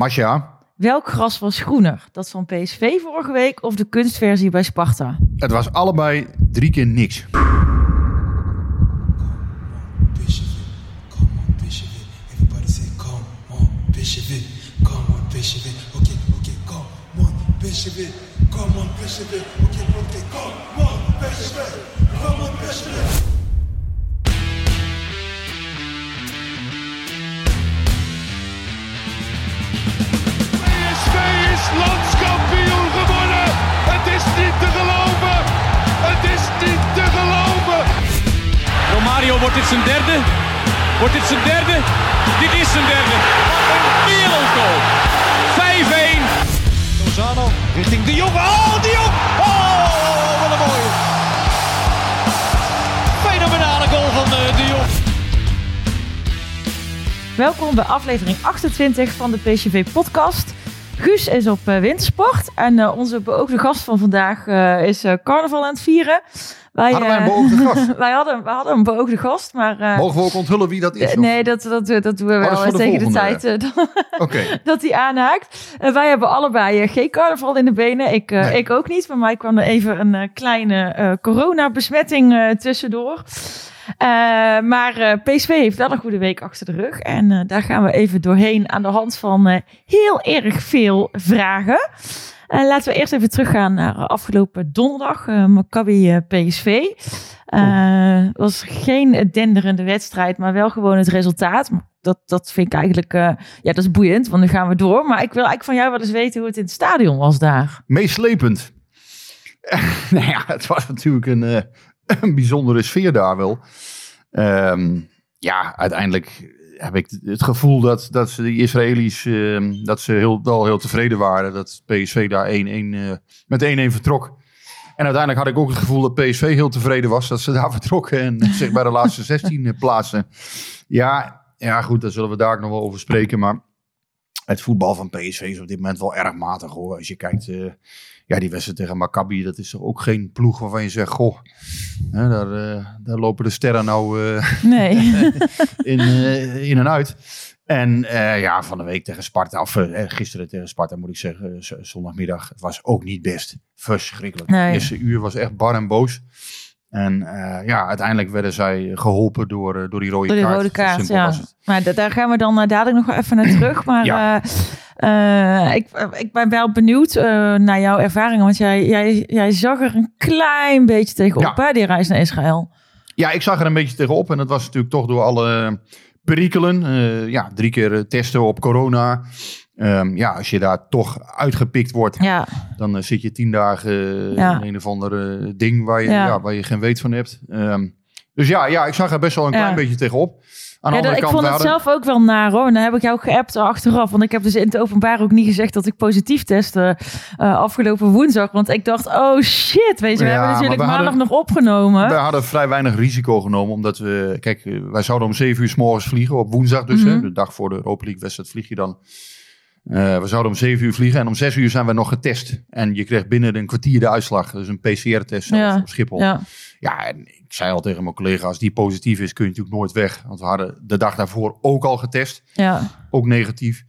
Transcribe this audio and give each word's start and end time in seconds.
Masja, 0.00 0.58
welk 0.76 1.08
gras 1.08 1.38
was 1.38 1.60
groener? 1.60 2.04
Dat 2.12 2.30
van 2.30 2.46
PSV 2.46 3.00
vorige 3.00 3.32
week 3.32 3.62
of 3.62 3.74
de 3.74 3.84
kunstversie 3.84 4.50
bij 4.50 4.62
Sparta? 4.62 5.18
het 5.36 5.50
was 5.50 5.72
allebei 5.72 6.26
drie 6.50 6.70
keer 6.70 6.86
niks. 6.86 7.26
Come 7.30 7.40
on, 18.76 18.88
say, 19.06 19.26
come 22.10 22.42
on, 22.42 22.50
Bishop 22.60 23.09
landskampioen 31.82 32.88
geworden. 32.98 33.46
Het 33.92 34.04
is 34.16 34.24
niet 34.38 34.56
te 34.62 34.68
geloven. 34.78 35.38
Het 36.08 36.22
is 36.34 36.42
niet 36.64 36.82
te 36.96 37.04
geloven. 37.16 37.82
Romario, 38.94 39.38
wordt 39.38 39.54
dit 39.54 39.68
zijn 39.72 39.84
derde? 39.92 40.16
Wordt 40.98 41.14
dit 41.14 41.26
zijn 41.32 41.42
derde? 41.52 41.76
Dit 42.42 42.52
is 42.60 42.68
zijn 42.74 42.86
derde. 42.94 43.16
Wat 43.70 43.82
een 43.88 43.98
wereldgoal. 44.10 44.78
5-1. 46.18 46.22
Lozano 47.04 47.44
richting 47.74 48.04
De 48.04 48.14
Jong. 48.14 48.34
Oh, 48.34 48.82
De 48.82 48.90
Jong. 48.96 49.12
Oh, 49.46 50.40
wat 50.40 50.50
een 50.54 50.60
mooie. 50.66 50.90
Fenomenale 53.26 53.86
goal 53.92 54.10
van 54.18 54.24
eh, 54.38 54.56
De 54.56 54.66
Jong. 54.72 54.88
Welkom 57.36 57.74
bij 57.74 57.84
aflevering 57.84 58.36
28 58.40 59.12
van 59.12 59.30
de 59.30 59.38
PCV-podcast. 59.38 60.54
Guus 61.00 61.28
is 61.28 61.46
op 61.46 61.58
eh, 61.64 61.78
wintersport 61.78 62.50
en 62.54 62.78
eh, 62.78 62.96
onze 62.98 63.20
beoogde 63.20 63.58
gast 63.58 63.82
van 63.84 63.98
vandaag 63.98 64.46
eh, 64.46 64.86
is 64.86 65.04
carnaval 65.24 65.62
aan 65.64 65.70
het 65.70 65.80
vieren. 65.80 66.20
Wij, 66.72 66.90
Hadden 66.92 67.08
wij 67.08 67.18
een 67.18 67.24
beoogde 67.24 67.56
gast? 67.66 67.96
wij, 67.96 68.10
hadden, 68.12 68.42
wij 68.44 68.52
hadden 68.54 68.72
een 68.72 68.82
beoogde 68.82 69.16
gast, 69.16 69.54
maar... 69.54 69.80
eh, 69.80 69.98
Mogen 69.98 70.16
we 70.20 70.22
ook 70.26 70.34
onthullen 70.34 70.68
wie 70.68 70.80
dat 70.80 70.96
is? 70.96 71.08
of- 71.08 71.16
nee, 71.16 71.44
dat, 71.44 71.62
dat, 71.62 71.86
dat 71.86 72.18
doen 72.18 72.26
we 72.26 72.34
Oh, 72.34 72.62
wel 72.62 72.70
de 72.72 72.78
tegen 72.78 72.98
de 73.06 73.12
tijd 73.12 73.42
dat- 74.64 74.80
hij 74.82 74.92
aanhaakt. 74.94 75.76
Wij 75.92 76.08
hebben 76.08 76.28
allebei 76.28 76.88
geen 76.88 77.10
carnaval 77.10 77.56
in 77.56 77.64
de 77.64 77.72
benen. 77.72 78.12
Ik, 78.12 78.30
Nee. 78.30 78.58
ik 78.58 78.70
ook 78.70 78.88
niet. 78.88 79.06
Bij 79.06 79.16
mij 79.16 79.36
kwam 79.36 79.58
er 79.58 79.64
even 79.64 80.12
een 80.14 80.32
kleine 80.32 81.18
coronabesmetting 81.22 82.56
tussendoor. 82.60 83.22
Eh, 83.86 84.08
maar 84.60 84.96
eh, 84.96 85.12
PSV 85.24 85.48
heeft 85.48 85.76
wel 85.76 85.92
een 85.92 85.98
goede 85.98 86.18
week 86.18 86.42
achter 86.42 86.66
de 86.66 86.72
rug. 86.72 86.98
En 86.98 87.30
eh, 87.30 87.40
daar 87.46 87.62
gaan 87.62 87.84
we 87.84 87.92
even 87.92 88.20
doorheen 88.20 88.70
aan 88.70 88.82
de 88.82 88.88
hand 88.88 89.16
van 89.16 89.62
heel 89.84 90.20
erg 90.20 90.62
veel 90.62 91.08
vragen. 91.12 91.88
Laten 92.48 92.92
we 92.92 92.98
eerst 92.98 93.12
even 93.12 93.30
teruggaan 93.30 93.74
naar 93.74 93.94
afgelopen 93.94 94.72
donderdag. 94.72 95.26
eh 95.26 95.46
Maccabi 95.46 96.20
PSV. 96.28 96.84
Eh 97.46 98.26
was 98.32 98.64
geen 98.66 99.28
denderende 99.32 99.82
wedstrijd, 99.82 100.38
maar 100.38 100.52
wel 100.52 100.70
gewoon 100.70 100.96
het 100.98 101.08
resultaat. 101.08 101.70
Dat, 102.00 102.18
dat 102.24 102.52
vind 102.52 102.66
ik 102.66 102.72
eigenlijk, 102.72 103.12
ja, 103.12 103.36
dat 103.72 103.78
is 103.78 103.90
boeiend, 103.90 104.28
want 104.28 104.42
nu 104.42 104.48
gaan 104.48 104.68
we 104.68 104.74
door. 104.74 105.04
Maar 105.04 105.22
ik 105.22 105.32
wil 105.32 105.44
eigenlijk 105.46 105.64
van 105.64 105.74
jou 105.74 105.90
wel 105.90 106.00
eens 106.00 106.10
weten 106.10 106.38
hoe 106.38 106.48
het 106.48 106.56
in 106.56 106.62
het 106.62 106.72
stadion 106.72 107.16
was 107.16 107.38
daar. 107.38 107.82
Meeslepend. 107.86 108.72
nou 110.10 110.26
ja, 110.26 110.42
het 110.46 110.66
was 110.66 110.88
natuurlijk 110.88 111.26
een, 111.26 111.64
een 112.20 112.34
bijzondere 112.34 112.82
sfeer 112.82 113.12
daar 113.12 113.36
wel. 113.36 113.58
Ehm, 114.30 115.00
ja, 115.38 115.76
uiteindelijk 115.76 116.54
heb 116.76 116.96
ik 116.96 117.18
het 117.24 117.42
gevoel 117.42 117.80
dat, 117.80 118.08
dat 118.10 118.30
ze, 118.30 118.42
die 118.42 118.60
Israëli's 118.60 119.24
ehm, 119.24 119.84
dat 119.84 120.00
ze 120.00 120.12
heel, 120.12 120.40
wel 120.42 120.64
heel 120.64 120.78
tevreden 120.78 121.18
waren. 121.18 121.52
Dat 121.52 121.82
PSV 121.86 122.28
daar 122.28 122.48
1-1, 122.48 122.94
eh, 122.94 123.12
met 123.46 123.62
1-1 123.62 123.92
vertrok. 123.92 124.38
En 124.96 125.06
uiteindelijk 125.06 125.44
had 125.44 125.54
ik 125.54 125.62
ook 125.62 125.68
het 125.68 125.78
gevoel 125.78 126.00
dat 126.00 126.14
PSV 126.14 126.54
heel 126.54 126.68
tevreden 126.68 127.10
was 127.10 127.28
dat 127.28 127.40
ze 127.40 127.52
daar 127.52 127.70
vertrokken 127.78 128.20
en 128.20 128.40
zich 128.54 128.72
bij 128.72 128.82
de 128.82 128.90
laatste 128.90 129.22
16 129.22 129.76
plaatsen. 129.78 130.26
Ja, 130.88 131.44
ja, 131.56 131.82
goed, 131.82 132.00
daar 132.00 132.10
zullen 132.10 132.30
we 132.30 132.36
daar 132.36 132.60
nog 132.60 132.70
wel 132.70 132.80
over 132.80 133.00
spreken. 133.00 133.38
Maar 133.38 133.60
het 134.44 134.60
voetbal 134.60 134.94
van 134.94 135.10
PSV 135.10 135.40
is 135.40 135.60
op 135.60 135.68
dit 135.68 135.80
moment 135.80 135.98
wel 135.98 136.14
erg 136.14 136.34
matig 136.34 136.72
hoor. 136.72 136.96
Als 136.96 137.08
je 137.08 137.16
kijkt, 137.16 137.48
eh, 137.48 137.72
ja, 138.30 138.38
die 138.38 138.50
wedstrijd 138.50 138.78
tegen 138.78 138.96
Maccabi, 138.96 139.42
dat 139.42 139.58
is 139.58 139.70
toch 139.70 139.82
ook 139.82 140.00
geen 140.00 140.30
ploeg 140.32 140.58
waarvan 140.58 140.82
je 140.82 140.88
zegt, 140.88 141.10
goh, 141.10 141.36
hè, 142.10 142.28
daar, 142.28 142.52
eh, 142.76 142.86
daar 143.02 143.18
lopen 143.18 143.44
de 143.44 143.50
sterren 143.50 143.84
nou 143.84 144.34
eh, 144.36 144.62
Nee. 144.62 144.94
in, 145.92 145.98
eh, 146.00 146.68
in 146.70 146.78
en 146.78 146.88
uit. 146.88 147.16
En 147.64 148.00
ja, 148.40 148.62
van 148.62 148.78
de 148.78 148.84
week 148.84 149.04
tegen 149.04 149.22
Sparta, 149.22 149.60
of 149.60 149.76
gisteren 149.92 150.48
tegen 150.48 150.68
Sparta 150.68 150.96
moet 150.96 151.08
ik 151.08 151.16
zeggen, 151.16 151.56
zondagmiddag, 151.80 152.48
het 152.48 152.60
was 152.60 152.84
ook 152.84 153.04
niet 153.04 153.22
best. 153.22 153.56
Verschrikkelijk. 153.74 154.50
Nee. 154.50 154.60
Het 154.64 154.74
eerste 154.74 154.98
uur 154.98 155.20
was 155.20 155.34
echt 155.34 155.56
bar 155.56 155.74
en 155.74 155.86
boos. 155.86 156.20
En 156.88 157.18
ja, 157.66 157.86
uiteindelijk 157.86 158.30
werden 158.30 158.52
zij 158.52 158.90
geholpen 158.94 159.48
door, 159.48 159.90
door 159.90 160.00
die 160.00 160.10
rode 160.10 160.26
Door 160.26 160.36
die 160.62 160.70
kaart. 160.70 160.98
rode 160.98 161.12
ja. 161.12 161.32
Maar 161.64 161.82
da- 161.82 161.92
daar 161.92 162.10
gaan 162.10 162.30
we 162.30 162.36
dan 162.36 162.54
dadelijk 162.68 162.96
nog 162.96 163.06
wel 163.06 163.16
even 163.16 163.36
naar 163.36 163.50
terug. 163.50 163.84
Maar 163.84 164.04
Ja. 164.04 164.42
Eh, 165.00 165.74
ik, 165.74 165.88
eh, 165.92 166.06
ik 166.18 166.32
ben 166.32 166.48
wel 166.48 166.72
benieuwd 166.72 167.14
eh, 167.16 167.24
naar 167.54 167.80
jouw 167.80 167.98
ervaringen. 167.98 168.44
Want 168.44 168.56
jij, 168.56 168.86
jij, 168.86 169.24
jij 169.26 169.50
zag 169.50 169.80
er 169.80 169.96
een 169.96 170.12
klein 170.16 170.86
beetje 170.86 171.14
tegenop, 171.14 171.56
Ja. 171.56 171.66
hè, 171.66 171.72
die 171.72 171.86
reis 171.86 172.08
naar 172.08 172.20
Israël. 172.20 172.72
Ja, 173.14 173.30
ik 173.30 173.42
zag 173.42 173.60
er 173.60 173.66
een 173.66 173.74
beetje 173.74 173.96
tegenop. 173.96 174.30
En 174.30 174.36
dat 174.36 174.48
was 174.48 174.64
natuurlijk 174.64 174.92
toch 174.92 175.06
door 175.06 175.22
alle 175.22 175.80
perikelen. 176.24 176.80
Ja, 177.30 177.50
drie 177.54 177.70
keer 177.70 178.06
testen 178.08 178.42
op 178.42 178.60
corona. 178.60 179.22
Ehm, 179.76 180.16
ja, 180.16 180.30
als 180.32 180.50
je 180.50 180.58
daar 180.58 180.88
toch 180.88 181.18
uitgepikt 181.36 181.90
wordt, 181.90 182.16
Ja, 182.22 182.46
dan 182.76 183.02
zit 183.02 183.22
je 183.22 183.32
tien 183.32 183.50
dagen 183.50 183.92
Ja. 184.34 184.60
in 184.60 184.68
een 184.68 184.76
of 184.76 184.86
ander 184.86 185.56
ding 185.56 185.84
waar 185.84 186.02
je, 186.02 186.38
waar 186.42 186.54
je 186.54 186.62
geen 186.62 186.80
weet 186.80 187.00
van 187.00 187.12
hebt. 187.12 187.40
Ehm, 187.48 187.88
dus 188.34 188.48
ja, 188.48 188.66
ja, 188.66 188.86
ik 188.86 188.94
zag 188.94 189.12
er 189.12 189.18
best 189.18 189.36
wel 189.36 189.46
een 189.46 189.52
klein 189.52 189.74
beetje 189.74 189.94
tegenop. 189.94 190.42
Aan 190.80 190.92
de 190.92 190.96
ja 190.98 191.02
dat- 191.02 191.16
ik 191.16 191.22
vond 191.24 191.36
het 191.40 191.46
hadden- 191.50 191.66
zelf 191.68 191.88
ook 191.88 192.04
wel 192.04 192.20
naar 192.20 192.50
hoor. 192.50 192.66
En 192.66 192.74
dan 192.74 192.82
heb 192.82 192.94
ik 192.94 193.02
jou 193.02 193.14
ook 193.14 193.22
geappt 193.22 193.56
achteraf. 193.56 194.10
Want 194.10 194.22
ik 194.22 194.32
heb 194.32 194.42
dus 194.42 194.54
in 194.54 194.64
het 194.64 194.76
openbaar 194.78 195.20
ook 195.20 195.30
niet 195.30 195.46
gezegd 195.46 195.74
dat 195.74 195.86
ik 195.86 195.96
positief 195.96 196.44
testte 196.44 196.98
eh, 197.36 197.56
afgelopen 197.56 198.06
woensdag. 198.06 198.50
Want 198.52 198.68
ik 198.68 198.84
dacht, 198.84 199.06
oh 199.06 199.40
shit, 199.40 200.00
weet 200.00 200.18
je, 200.18 200.24
we 200.24 200.30
Ja, 200.30 200.36
hebben 200.36 200.50
natuurlijk 200.52 200.80
we 200.80 200.86
maandag 200.86 201.04
hadden- 201.08 201.28
nog 201.28 201.38
opgenomen. 201.38 202.08
We 202.08 202.14
hadden 202.14 202.44
vrij 202.44 202.68
weinig 202.68 202.96
risico 202.96 203.40
genomen, 203.40 203.74
omdat 203.74 203.98
we... 203.98 204.36
Kijk, 204.40 204.64
eh, 204.64 204.80
wij 204.90 205.02
zouden 205.02 205.28
om 205.28 205.34
zeven 205.34 205.62
uur 205.62 205.68
s 205.68 205.74
morgens 205.74 206.04
vliegen, 206.06 206.38
op 206.38 206.52
woensdag 206.52 206.84
dus. 206.84 207.02
hè, 207.02 207.10
Mhm. 207.10 207.20
de 207.20 207.32
dag 207.32 207.54
voor 207.54 207.68
de 207.68 207.74
Europa 207.74 208.04
League 208.04 208.20
wedstrijd 208.22 208.48
vlieg 208.48 208.68
je 208.68 208.74
dan. 208.74 208.96
Eh, 209.84 210.18
we 210.20 210.26
zouden 210.26 210.52
om 210.52 210.58
zeven 210.58 210.86
uur 210.86 210.94
vliegen 210.94 211.20
en 211.20 211.26
om 211.26 211.34
zes 211.34 211.56
uur 211.56 211.70
zijn 211.70 211.86
we 211.86 211.92
nog 211.92 212.08
getest. 212.08 212.62
En 212.68 212.94
je 212.94 213.04
kreeg 213.04 213.28
binnen 213.28 213.56
een 213.56 213.66
kwartier 213.66 214.00
de 214.00 214.08
uitslag. 214.08 214.50
Dus 214.50 214.68
een 214.68 214.80
PCR-test 214.80 215.48
Ja, 215.48 215.76
op 215.76 215.88
Schiphol. 215.88 216.18
Ja. 216.18 216.40
Ja, 216.78 217.06
en 217.06 217.20
ik 217.20 217.44
zei 217.48 217.72
al 217.72 217.80
tegen 217.80 218.02
mijn 218.02 218.14
collega, 218.14 218.46
als 218.46 218.58
die 218.58 218.70
positief 218.70 219.20
is, 219.20 219.32
kun 219.32 219.44
je 219.44 219.50
natuurlijk 219.50 219.76
nooit 219.76 219.92
weg. 219.92 220.22
Want 220.26 220.40
we 220.40 220.46
hadden 220.46 220.78
de 220.82 220.96
dag 220.96 221.14
daarvoor 221.14 221.58
ook 221.60 221.84
al 221.84 221.96
getest, 221.96 222.42
ja. 222.52 222.90
ook 223.10 223.26
negatief. 223.26 223.84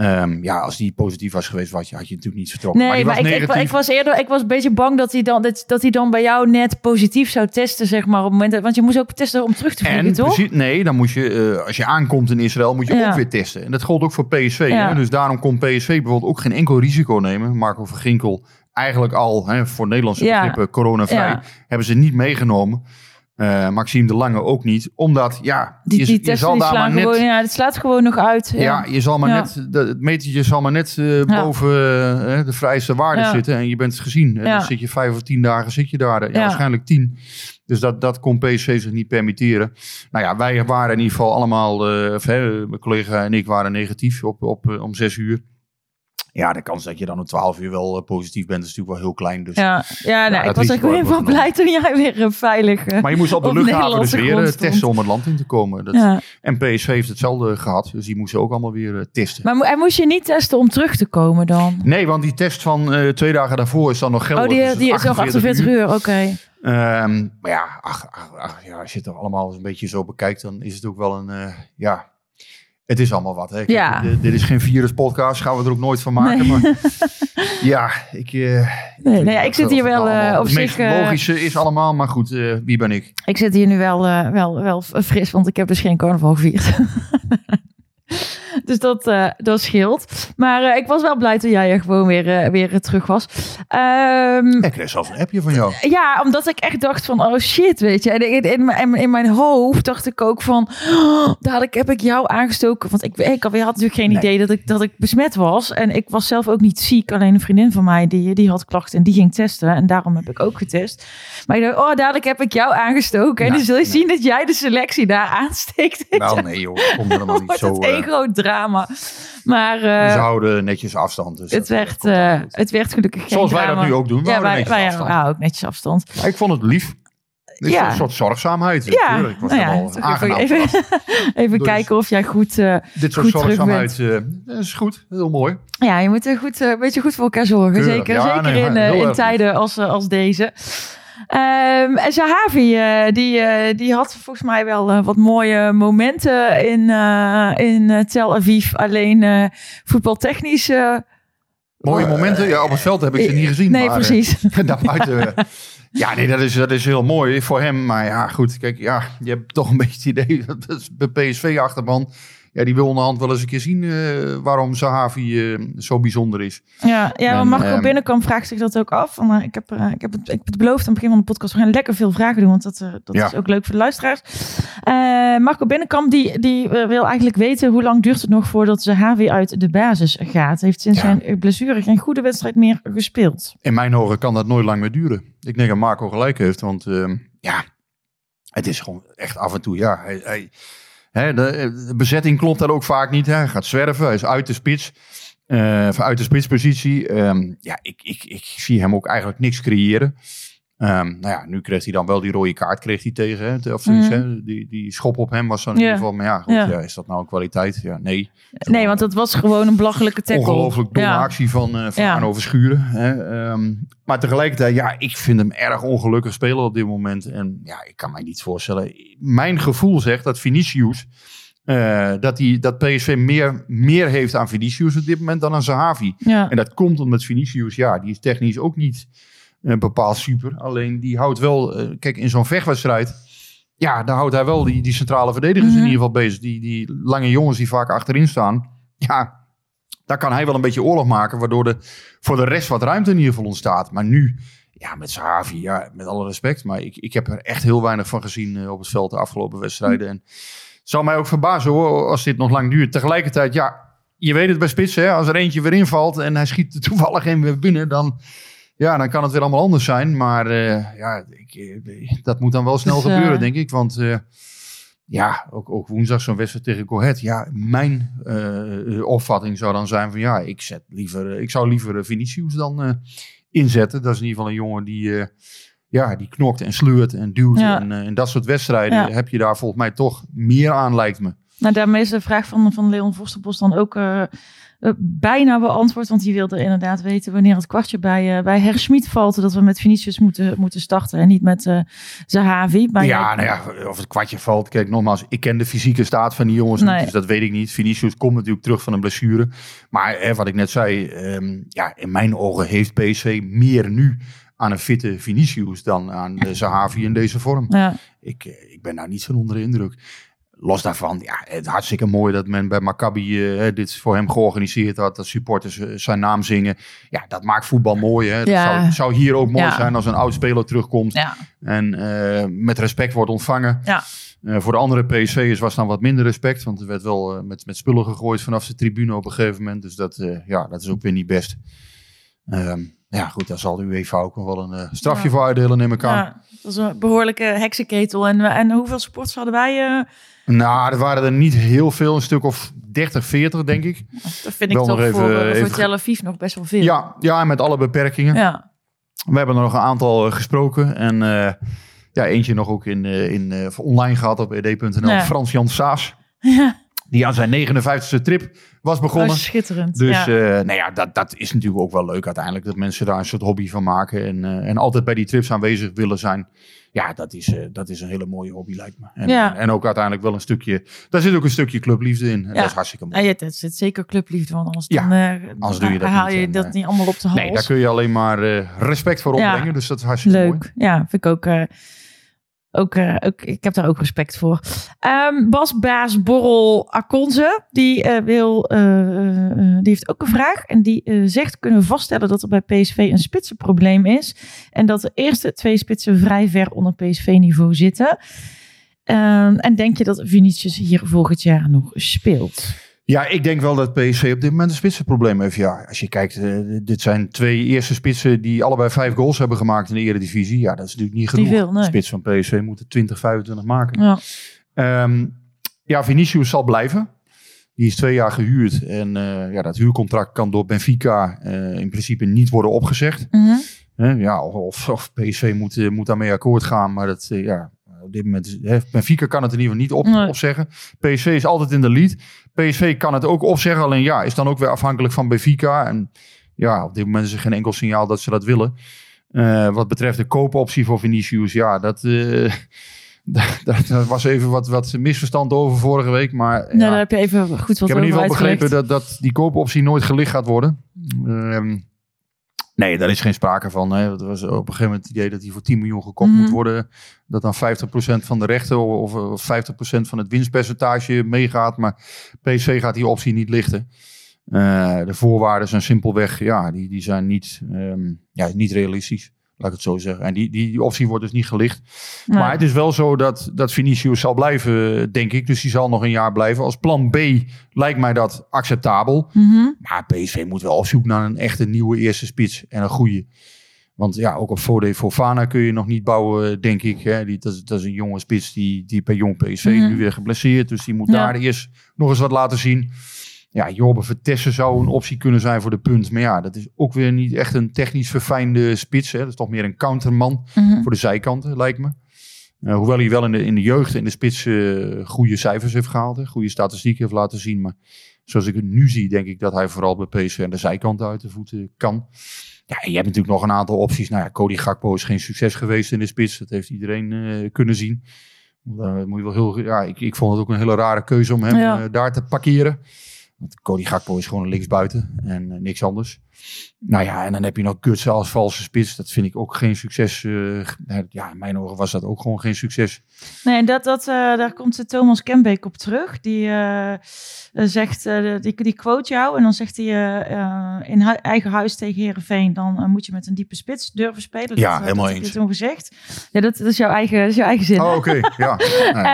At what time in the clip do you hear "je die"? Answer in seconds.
25.98-26.14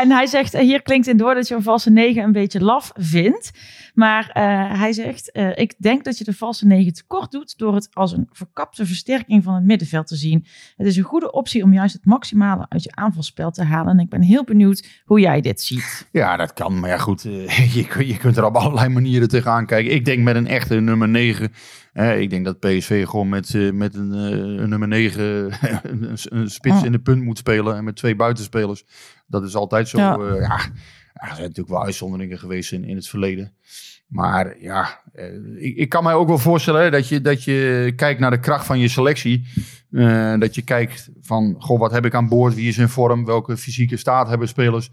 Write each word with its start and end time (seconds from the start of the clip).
En 0.00 0.10
hij 0.10 0.26
zegt, 0.26 0.56
hier 0.58 0.82
klinkt 0.82 1.06
in 1.06 1.16
door 1.16 1.34
dat 1.34 1.48
je 1.48 1.54
een 1.54 1.62
valse 1.62 1.90
9 1.90 2.22
een 2.22 2.32
beetje 2.32 2.60
laf 2.64 2.90
vindt. 2.94 3.50
Maar 4.00 4.30
eh, 4.32 4.78
hij 4.78 4.92
zegt, 4.92 5.32
eh, 5.32 5.56
ik 5.56 5.74
denk 5.78 6.04
dat 6.04 6.18
je 6.18 6.24
de 6.24 6.34
valse 6.34 6.66
9 6.66 6.92
tekort 6.92 7.30
doet 7.30 7.58
door 7.58 7.74
het 7.74 7.88
als 7.92 8.12
een 8.12 8.28
verkapte 8.32 8.86
versterking 8.86 9.44
van 9.44 9.54
het 9.54 9.64
middenveld 9.64 10.06
te 10.06 10.16
zien. 10.16 10.46
Het 10.76 10.86
is 10.86 10.96
een 10.96 11.02
goede 11.02 11.32
optie 11.32 11.62
om 11.62 11.72
juist 11.72 11.92
het 11.92 12.04
maximale 12.04 12.66
uit 12.68 12.82
je 12.82 12.94
aanvalspel 12.94 13.50
te 13.50 13.64
halen. 13.64 13.92
En 13.92 13.98
ik 13.98 14.08
ben 14.08 14.22
heel 14.22 14.44
benieuwd 14.44 15.02
hoe 15.04 15.20
jij 15.20 15.40
dit 15.40 15.60
ziet. 15.60 16.08
Ja, 16.12 16.36
dat 16.36 16.52
kan. 16.52 16.80
Maar 16.80 16.90
ja, 16.90 16.98
goed. 16.98 17.24
eh, 17.24 17.74
je, 17.74 18.06
je 18.06 18.16
kunt 18.16 18.36
er 18.36 18.44
op 18.44 18.56
allerlei 18.56 18.88
manieren 18.88 19.28
tegenaan 19.28 19.66
kijken. 19.66 19.94
Ik 19.94 20.04
denk 20.04 20.22
met 20.22 20.36
een 20.36 20.46
echte 20.46 20.74
nummer 20.74 21.08
9. 21.08 21.52
eh, 21.92 22.20
ik 22.20 22.30
denk 22.30 22.44
dat 22.44 22.58
PSV 22.60 23.06
gewoon 23.06 23.28
met, 23.28 23.72
met 23.72 23.94
een, 23.94 24.12
een 24.12 24.68
nummer 24.68 24.88
9 24.88 25.22
een, 25.82 26.16
een 26.24 26.50
spits 26.50 26.82
in 26.82 26.92
de 26.92 27.00
punt 27.00 27.22
moet 27.22 27.38
spelen. 27.38 27.76
En 27.76 27.84
met 27.84 27.96
twee 27.96 28.16
buitenspelers. 28.16 28.84
Dat 29.26 29.44
is 29.44 29.54
altijd 29.54 29.88
zo. 29.88 29.98
Ja, 29.98 30.18
er 31.12 31.28
zijn 31.28 31.40
natuurlijk 31.40 31.68
wel 31.68 31.84
uitzonderingen 31.84 32.38
geweest 32.38 32.72
in, 32.72 32.84
in 32.84 32.96
het 32.96 33.08
verleden. 33.08 33.52
Maar 34.10 34.54
ja, 34.60 35.00
eh, 35.12 35.24
ik, 35.56 35.76
ik 35.76 35.88
kan 35.88 36.04
mij 36.04 36.14
ook 36.14 36.28
wel 36.28 36.38
voorstellen 36.38 36.92
dat, 36.92 37.08
je, 37.08 37.20
dat 37.20 37.44
je 37.44 37.92
kijkt 37.96 38.20
naar 38.20 38.30
de 38.30 38.40
kracht 38.40 38.66
van 38.66 38.78
je 38.78 38.88
selectie. 38.88 39.46
Eh, 39.90 40.38
dat 40.38 40.54
je 40.54 40.62
kijkt 40.62 41.10
van, 41.20 41.54
goh, 41.58 41.78
wat 41.78 41.92
heb 41.92 42.04
ik 42.04 42.14
aan 42.14 42.28
boord? 42.28 42.54
Wie 42.54 42.68
is 42.68 42.78
in 42.78 42.88
vorm? 42.88 43.24
Welke 43.24 43.56
fysieke 43.56 43.96
staat 43.96 44.28
hebben 44.28 44.48
spelers? 44.48 44.90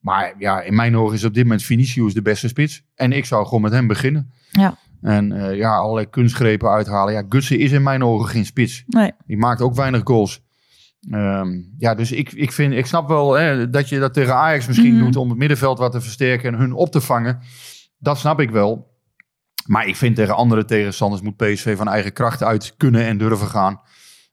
Maar 0.00 0.34
ja, 0.38 0.60
in 0.62 0.74
mijn 0.74 0.96
ogen 0.96 1.14
is 1.14 1.24
op 1.24 1.34
dit 1.34 1.42
moment 1.42 1.62
Vinicius 1.62 2.14
de 2.14 2.22
beste 2.22 2.48
spits. 2.48 2.82
En 2.94 3.12
ik 3.12 3.24
zou 3.24 3.44
gewoon 3.44 3.62
met 3.62 3.72
hem 3.72 3.86
beginnen. 3.86 4.30
Ja. 4.50 4.78
En 5.02 5.32
eh, 5.32 5.56
ja, 5.56 5.76
allerlei 5.76 6.10
kunstgrepen 6.10 6.68
uithalen. 6.70 7.12
Ja, 7.14 7.22
Gutsen 7.28 7.58
is 7.58 7.72
in 7.72 7.82
mijn 7.82 8.04
ogen 8.04 8.28
geen 8.28 8.46
spits. 8.46 8.84
Nee. 8.86 9.12
Die 9.26 9.36
maakt 9.36 9.60
ook 9.60 9.74
weinig 9.74 10.00
goals. 10.04 10.42
Ehm, 11.10 11.48
ja, 11.78 11.94
dus 11.94 12.12
ik, 12.12 12.32
ik, 12.32 12.52
vind, 12.52 12.72
ik 12.72 12.86
snap 12.86 13.08
wel 13.08 13.32
hè, 13.32 13.70
dat 13.70 13.88
je 13.88 13.98
dat 13.98 14.12
tegen 14.14 14.34
Ajax 14.34 14.66
misschien 14.66 14.94
Mhm. 14.94 15.04
doet 15.04 15.16
om 15.16 15.28
het 15.28 15.38
middenveld 15.38 15.78
wat 15.78 15.92
te 15.92 16.00
versterken 16.00 16.52
en 16.52 16.58
hun 16.58 16.72
op 16.72 16.90
te 16.92 17.00
vangen. 17.00 17.38
Dat 17.98 18.18
snap 18.18 18.40
ik 18.40 18.50
wel. 18.50 18.96
Maar 19.66 19.86
ik 19.86 19.96
vind 19.96 20.16
tegen 20.16 20.36
andere 20.36 20.64
tegenstanders 20.64 21.22
moet 21.22 21.36
PSV 21.36 21.76
van 21.76 21.88
eigen 21.88 22.12
kracht 22.12 22.42
uit 22.42 22.74
kunnen 22.76 23.04
en 23.04 23.18
durven 23.18 23.48
gaan. 23.48 23.80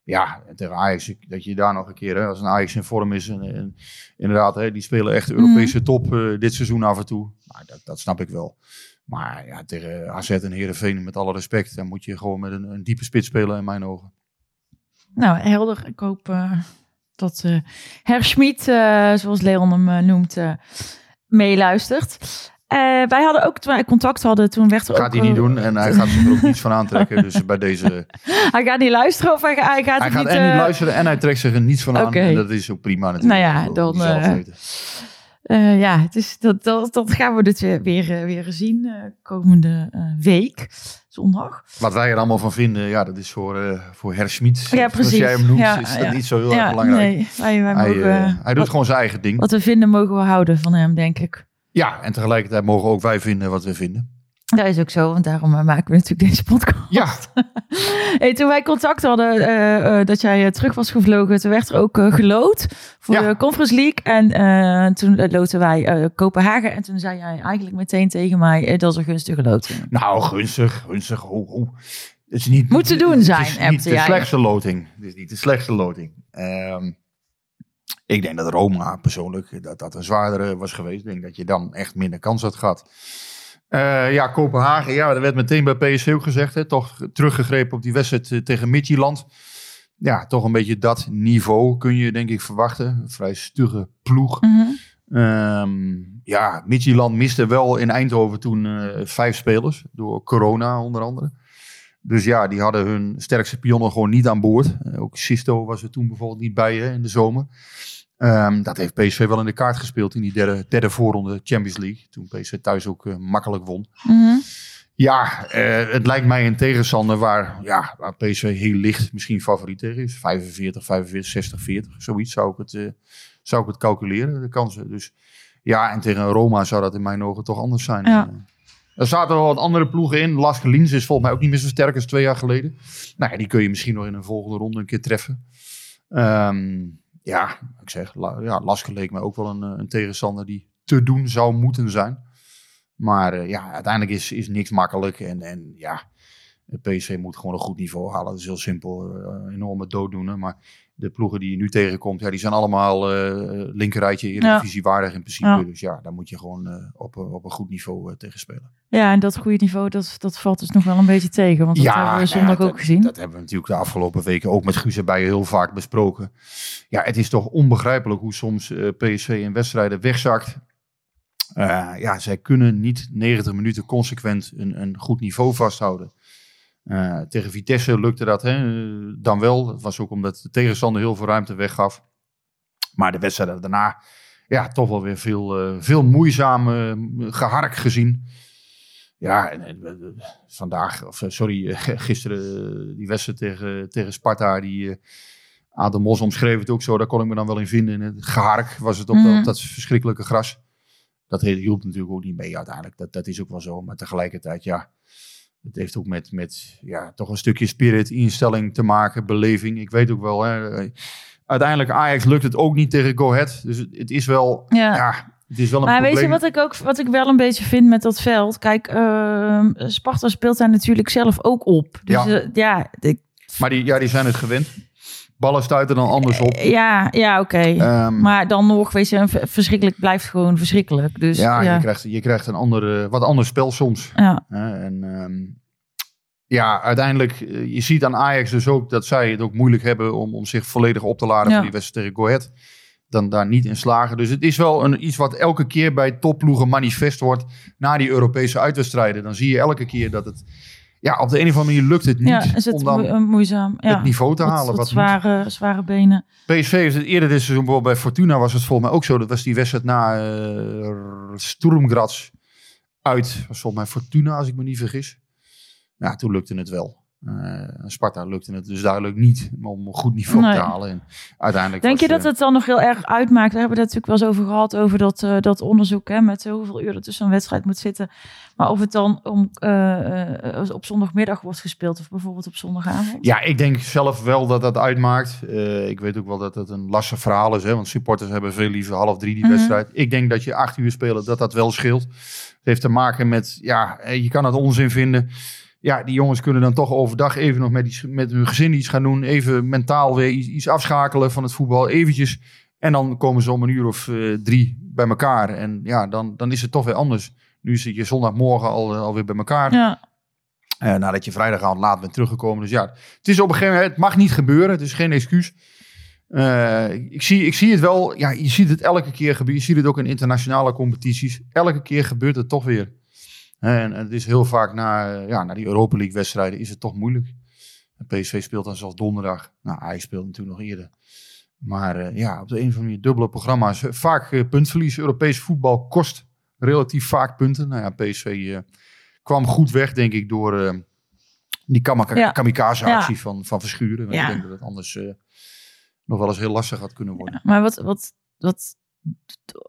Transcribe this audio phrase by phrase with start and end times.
[0.03, 2.83] Ja, en tegen Ajax, dat je daar nog een keer, hè, als een Ajax in
[2.83, 3.29] vorm is.
[3.29, 3.75] En, en
[4.17, 7.31] inderdaad, hè, die spelen echt Europese top eh, dit seizoen af en toe.
[7.65, 8.57] Dat, dat snap ik wel.
[9.05, 12.63] Maar ja, tegen AZ en Heerenveen, met alle respect, dan moet je gewoon met een,
[12.63, 14.13] een diepe spits spelen in mijn ogen.
[15.13, 15.87] Nou, helder.
[15.87, 16.61] Ik hoop eh,
[17.15, 17.59] dat eh
[18.03, 18.61] Herr Schmid,
[19.19, 20.37] zoals Leon hem noemt,
[21.25, 22.17] meeluistert.
[22.67, 25.13] Eh, wij hadden ook, toen wij contact hadden, toen werd er Gaat ook...
[25.13, 27.23] hij niet doen en hij gaat zich er ook niets van aantrekken.
[27.23, 28.07] Dus bij deze,
[28.51, 30.33] Hij gaat niet luisteren of hij, hij gaat hij gaat niet...
[30.33, 32.13] en niet eh, luisteren en hij trekt zich er niets van aan.
[32.13, 33.41] En dat is ook prima natuurlijk.
[33.41, 34.03] Nou ja, dan,
[35.41, 38.91] eh, ja, het is, dat, dat, dat gaan we dit weer, weer, weer zien
[39.21, 40.67] komende week,
[41.07, 41.63] zondag.
[41.79, 44.67] Wat wij er allemaal van vinden, ja, dat is voor, voor Herr Schmid.
[44.71, 45.17] Ja, precies.
[45.17, 46.11] jij hem noemt, Ja, is dat ja.
[46.11, 46.99] niet zo heel erg belangrijk.
[46.99, 49.39] nee, wij, wij Hij, mogen, hij doet wat, gewoon zijn eigen ding.
[49.39, 51.45] wat we vinden mogen we houden van hem, denk ik.
[51.75, 54.09] Ja, en tegelijkertijd mogen ook wij vinden wat we vinden.
[54.45, 56.85] Dat is ook zo, want daarom maken we natuurlijk deze podcast.
[56.89, 57.07] Ja,
[58.17, 61.69] Hey, toen wij contact hadden eh, eh, dat jij eh, terug was gevlogen, toen werd
[61.69, 62.67] er ook eh, gelood
[62.99, 63.27] voor Ja.
[63.27, 64.03] de Conference League.
[64.03, 66.71] En toen loten wij Kopenhagen.
[66.73, 69.85] En toen zei jij eigenlijk meteen tegen mij, dat een gunstige loting.
[69.89, 71.19] nou, gunstig, gunstig.
[71.19, 71.73] Ho, ho.
[72.29, 74.87] Het is niet, Moet te doen zijn, Het is niet de slechtste loting.
[74.95, 76.11] Het is niet de slechtste loting.
[76.31, 76.91] Ehm,
[78.05, 80.99] ik denk dat Roma persoonlijk, dat dat een zwaardere was geweest.
[80.99, 82.89] Ik denk dat je dan echt minder kans had gehad.
[83.67, 86.53] Eh, ja, Kopenhagen, ja, er werd meteen bij PSV ook gezegd.
[86.53, 89.25] Hè, toch teruggegrepen op die wedstrijd eh, tegen Midtjylland.
[89.97, 92.87] Ja, toch een beetje dat niveau kun je denk ik verwachten.
[92.87, 94.39] Een vrij stugge ploeg.
[95.09, 99.83] Ehm, ja, Midtjylland miste wel in Eindhoven toen eh, vijf spelers.
[99.91, 101.31] Door corona onder andere.
[102.07, 104.77] Dus ja, die hadden hun sterkste pionnen gewoon niet aan boord.
[104.81, 107.45] Eh, ook Sisto was er toen bijvoorbeeld niet bij hè, in de zomer.
[108.17, 111.77] Ehm, dat heeft PSV wel in de kaart gespeeld in die derde, derde voorronde Champions
[111.77, 112.07] League.
[112.09, 113.87] Toen PSV thuis ook eh, makkelijk won.
[114.03, 114.37] Mhm.
[114.95, 119.79] Ja, eh, het lijkt mij een tegenstander waar, ja, waar PSV heel licht misschien favoriet
[119.79, 120.17] tegen is.
[120.17, 121.93] 45, 45, 60, 40.
[121.97, 122.93] Zoiets zou ik het,
[123.41, 124.89] zou ik het calculeren, de kansen.
[124.89, 125.13] Dus
[125.63, 128.05] ja, en tegen Roma zou dat in mijn ogen toch anders zijn.
[128.05, 128.29] Ja.
[128.95, 130.33] Er zaten wel wat andere ploegen in.
[130.33, 132.77] Las Lins is volgens mij ook niet meer zo sterk als twee jaar geleden.
[133.17, 135.45] Nou ja, die kun je misschien nog in een volgende ronde een keer treffen.
[136.09, 136.85] Ehm,
[137.23, 141.03] ja, ik zeg, ja, Laske leek mij ook wel een, eh, een tegenstander die te
[141.03, 142.19] doen zou moeten zijn.
[142.95, 145.19] Maar eh, ja, uiteindelijk is, is niks makkelijk.
[145.19, 146.09] En, en ja,
[146.65, 148.31] de PSV moet gewoon een goed niveau halen.
[148.31, 149.15] Dat is heel simpel.
[149.15, 150.39] eh, enorme dooddoener.
[150.39, 150.57] Maar
[150.97, 155.19] de ploegen die je nu tegenkomt, ja, die zijn allemaal eh linkerrijtje Eredivisie waardig in
[155.21, 155.47] principe.
[155.47, 155.63] Ja.
[155.63, 158.39] Dus ja, daar moet je gewoon eh, op, een- op een goed niveau eh, tegen
[158.39, 158.69] spelen.
[158.87, 161.65] Ja, en dat goede niveau, dat, dat valt dus nog wel een beetje tegen.
[161.65, 163.01] Want dat hebben we nou zondag ook gezien.
[163.01, 166.31] Dat hebben we natuurlijk de afgelopen weken ook met Guus erbij heel vaak besproken.
[166.89, 170.57] Ja, het is toch onbegrijpelijk hoe soms eh, PSV in wedstrijden wegzakt.
[171.53, 176.11] Eh, ja, zij kunnen niet 90 minuten consequent een, een goed niveau vasthouden.
[176.85, 178.57] Eh, tegen Vitesse lukte dat hè,
[179.21, 179.65] dan wel.
[179.65, 182.03] Dat was ook omdat de tegenstander heel veel ruimte weggaf.
[182.95, 184.01] Maar de wedstrijden daarna,
[184.47, 186.93] ja, toch wel weer veel, eh, veel moeizaam eh,
[187.33, 188.23] gehark gezien.
[189.17, 190.15] Ja, en, en,
[190.47, 191.75] vandaag, of sorry,
[192.07, 194.99] gisteren die wedstrijd tegen, tegen Sparta, die
[195.71, 197.93] Adam Mos omschreef het ook zo, daar kon ik me dan wel in vinden.
[197.93, 199.37] In het gehark was het op, dat- Mhm.
[199.37, 200.59] op dat verschrikkelijke gras.
[201.27, 202.97] Dat hielp natuurlijk ook niet mee uiteindelijk.
[202.97, 203.81] Dat, dat is ook wel zo.
[203.81, 204.91] Maar tegelijkertijd, ja,
[205.65, 209.79] het heeft ook met, met ja, toch een stukje spirit, instelling te maken, beleving.
[209.79, 210.89] Ik weet ook wel, hè, eh,
[211.45, 213.61] uiteindelijk Ajax lukt het ook niet tegen Go Ahead.
[213.63, 214.95] Dus het, het is wel, Ja.
[214.95, 215.33] ja.
[215.47, 217.63] het is wel een Maar weet je wat ik ook wat ik wel een beetje
[217.63, 218.57] vind met dat veld?
[218.57, 222.01] Kijk, ehm, Sparta speelt daar natuurlijk zelf ook op.
[222.03, 222.23] Dus
[222.53, 222.91] Ja.
[222.99, 223.19] ik-
[223.59, 224.67] Maar die, ja, die zijn het gewend.
[225.37, 226.55] Ballen stuiten dan anders op.
[226.55, 227.57] ja, ja oké.
[227.61, 231.19] Ehm, Maar dan nog, weet je, verschrikkelijk blijft gewoon verschrikkelijk.
[231.19, 234.11] Dus ja, ja, Je, krijgt, je krijgt een ander, wat ander spel soms.
[234.15, 234.45] ja.
[234.49, 235.33] En ehm,
[236.47, 240.13] ja, uiteindelijk, eh, je ziet aan Ajax dus ook dat zij het ook moeilijk hebben
[240.15, 241.53] om, om zich volledig op te laden Ja.
[241.55, 242.51] voor die wedstrijd tegen Go Ahead.
[243.09, 244.17] Dan daar niet in slagen.
[244.17, 247.45] Dus het is wel een, iets wat elke keer bij topploegen manifest wordt
[247.77, 249.23] na die Europese uitwedstrijden.
[249.23, 250.43] Dan zie je elke keer dat het,
[251.05, 253.01] ja, op de een of andere manier lukt het niet ja, is het om dan
[253.01, 253.75] moe- moeizaam.
[253.79, 253.89] Ja.
[253.93, 254.67] het niveau te Wat- halen.
[254.67, 256.25] wat Wat, zware, zware benen.
[256.45, 259.17] PSV heeft het eerder dit seizoen, bijvoorbeeld bij Fortuna was het volgens mij ook zo.
[259.17, 262.29] Dat was die wedstrijd na eh Graz
[263.01, 263.45] uit.
[263.47, 265.19] Was volgens mij Fortuna, als ik me niet vergis.
[265.97, 267.04] Ja, toen lukte het wel.
[267.25, 270.53] Eh, Sparta lukte het dus duidelijk niet om een goed niveau Nee.
[270.53, 270.89] te halen.
[270.89, 271.03] En
[271.37, 273.53] uiteindelijk Denk je dat eh, het dan nog heel erg uitmaakt?
[273.53, 276.43] We hebben het natuurlijk wel eens over gehad, over dat, eh, dat onderzoek hè, met
[276.43, 278.09] hoeveel uur er tussen een wedstrijd moet zitten.
[278.55, 279.49] Maar of het dan om,
[280.73, 283.25] op zondagmiddag wordt gespeeld of bijvoorbeeld op zondagavond?
[283.25, 285.39] Ja, ik denk zelf wel dat dat uitmaakt.
[285.87, 287.63] Ik weet ook wel dat het een lastig verhaal is.
[287.63, 289.53] Hè, want supporters hebben veel liever half drie die Mhm.
[289.53, 289.89] wedstrijd.
[289.91, 292.01] Ik denk dat je acht uur spelen, dat dat wel scheelt.
[292.03, 295.29] Het heeft te maken met, ja, je kan het onzin vinden.
[295.85, 298.87] Ja, die jongens kunnen dan toch overdag even nog met, iets, met hun gezin iets
[298.87, 299.23] gaan doen.
[299.23, 301.89] Even mentaal weer iets, iets afschakelen van het voetbal.
[301.89, 302.39] Eventjes.
[302.79, 305.49] En dan komen ze om een uur of eh, drie bij elkaar.
[305.49, 307.33] En ja, dan, dan is het toch weer anders.
[307.61, 309.73] Nu zit je zondagmorgen al, eh, alweer bij elkaar.
[309.73, 309.99] Ja,
[310.79, 312.61] Eh, nadat je vrijdagavond laat bent teruggekomen.
[312.61, 314.69] Dus ja, het is op een gegeven moment, het mag niet gebeuren.
[314.69, 315.53] Het is geen excuus.
[317.09, 319.61] Ik, zie, ik zie het wel, ja, je ziet het elke keer gebeuren.
[319.61, 321.41] Je ziet het ook in internationale competities.
[321.51, 322.91] Elke keer gebeurt het toch weer.
[323.59, 326.95] En het is heel vaak na, ja, na die Europa League wedstrijden is het toch
[326.95, 327.33] moeilijk.
[328.07, 329.53] PSV speelt dan zelfs donderdag.
[329.61, 330.89] Nou, hij speelt natuurlijk nog eerder.
[331.57, 333.83] Maar eh, ja, op de een of andere manier dubbele programma's.
[333.83, 334.97] Eh, Vaak eh, puntverlies.
[334.97, 336.25] Europees voetbal kost
[336.57, 337.67] relatief vaak punten.
[337.67, 338.59] Nou ja, PSV
[339.23, 340.83] kwam goed weg, denk ik, door
[341.65, 341.81] die
[342.13, 342.31] Ja.
[342.31, 344.11] kamikaze-actie van, van Verschuren.
[344.11, 344.21] Ja.
[344.21, 344.99] Ik denk dat het anders
[346.05, 347.41] nog wel eens heel lastig had kunnen worden.
[347.43, 348.75] maar wat, wat, wat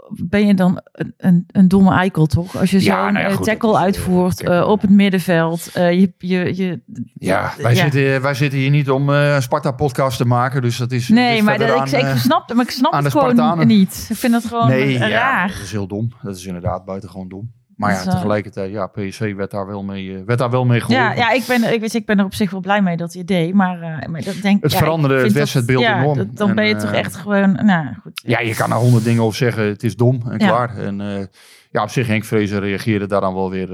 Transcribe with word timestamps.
ben 0.08 0.46
je 0.46 0.54
dan 0.54 0.80
een, 0.92 1.14
een, 1.16 1.44
een 1.52 1.68
domme 1.68 1.94
eikel, 1.94 2.26
toch? 2.26 2.56
Als 2.56 2.70
je 2.70 2.82
Ja, 2.82 3.04
zo'n 3.04 3.12
nou 3.12 3.26
ja, 3.26 3.30
eh, 3.30 3.40
tackle 3.40 3.70
is, 3.70 3.76
eh, 3.76 3.82
uitvoert 3.82 4.42
eh, 4.42 4.68
op 4.68 4.80
het 4.80 4.90
middenveld. 4.90 5.70
je, 5.72 6.12
je, 6.18 6.56
je, 6.56 6.80
Ja, 7.14 7.52
wij, 7.58 7.74
ja. 7.74 7.82
Zitten, 7.82 8.22
wij 8.22 8.34
zitten 8.34 8.58
hier 8.58 8.70
niet 8.70 8.90
om 8.90 9.08
een 9.08 9.42
Sparta-podcast 9.42 10.16
te 10.16 10.24
maken. 10.24 10.62
Dus 10.62 10.76
dat 10.76 10.92
is. 10.92 11.08
Nee, 11.08 11.42
maar 11.42 11.58
dat, 11.58 11.68
ik, 11.68 11.74
aan, 11.74 12.10
ik 12.10 12.16
snap, 12.16 12.54
maar 12.54 12.64
ik 12.64 12.70
snap 12.70 12.92
het 12.92 13.12
gewoon 13.12 13.66
niet. 13.66 14.06
Ik 14.10 14.16
vind 14.16 14.34
het 14.34 14.44
gewoon 14.44 14.68
nee, 14.68 14.98
raar. 14.98 15.48
dat 15.48 15.60
is 15.62 15.72
heel 15.72 15.86
dom. 15.86 16.12
Dat 16.22 16.36
is 16.36 16.46
inderdaad 16.46 16.84
buitengewoon 16.84 17.28
dom. 17.28 17.52
Maar 17.76 17.94
Dat 17.94 18.04
ja, 18.04 18.10
eh, 18.10 18.16
tegelijkertijd, 18.16 18.70
ja, 18.72 18.86
PSV 18.86 19.34
werd 19.34 19.50
daar 19.50 19.66
wel 19.66 19.82
mee, 19.82 20.16
eh, 20.16 20.22
werd 20.26 20.38
daar 20.38 20.50
wel 20.50 20.64
mee 20.64 20.80
geholpen. 20.80 21.04
Ja, 21.04 21.12
ja 21.14 21.30
ik, 21.30 21.44
ben, 21.46 21.62
er- 21.64 21.72
ik, 21.72 21.80
weet, 21.80 21.92
je, 21.92 21.98
ik 21.98 22.06
ben 22.06 22.18
er 22.18 22.24
op 22.24 22.34
zich 22.34 22.50
wel 22.50 22.60
blij 22.60 22.82
mee 22.82 22.96
dat 22.96 23.12
het 23.12 23.26
deed. 23.26 23.54
Maar, 23.54 23.80
eh, 23.80 24.08
maar 24.08 24.22
dat 24.24 24.34
denk, 24.42 24.62
Het 24.62 24.72
ja, 24.72 24.78
veranderde 24.78 25.16
ik 25.18 25.24
het 25.24 25.32
wedstrijdbeeld 25.32 25.82
ja, 25.82 25.98
enorm. 26.00 26.16
dat- 26.18 26.36
Dan 26.36 26.48
En, 26.48 26.54
ben 26.54 26.66
je 26.66 26.76
toch 26.76 26.92
echt 26.92 27.16
gewoon... 27.16 27.52
Nou, 27.52 27.86
goed. 28.02 28.20
Ja, 28.26 28.40
je 28.40 28.54
kan 28.54 28.70
er 28.70 28.76
honderd 28.76 29.04
dingen 29.04 29.22
over 29.22 29.36
zeggen. 29.36 29.64
Het 29.64 29.82
is 29.82 29.96
dom 29.96 30.20
en 30.24 30.38
Ja. 30.38 30.46
klaar. 30.46 30.76
En 30.78 31.28
ja, 31.70 31.82
op 31.82 31.90
zich, 31.90 32.06
Henk 32.06 32.24
Vrezer 32.24 32.60
reageerde 32.60 33.06
daar 33.06 33.20
dan 33.20 33.34
wel 33.34 33.50
weer 33.50 33.68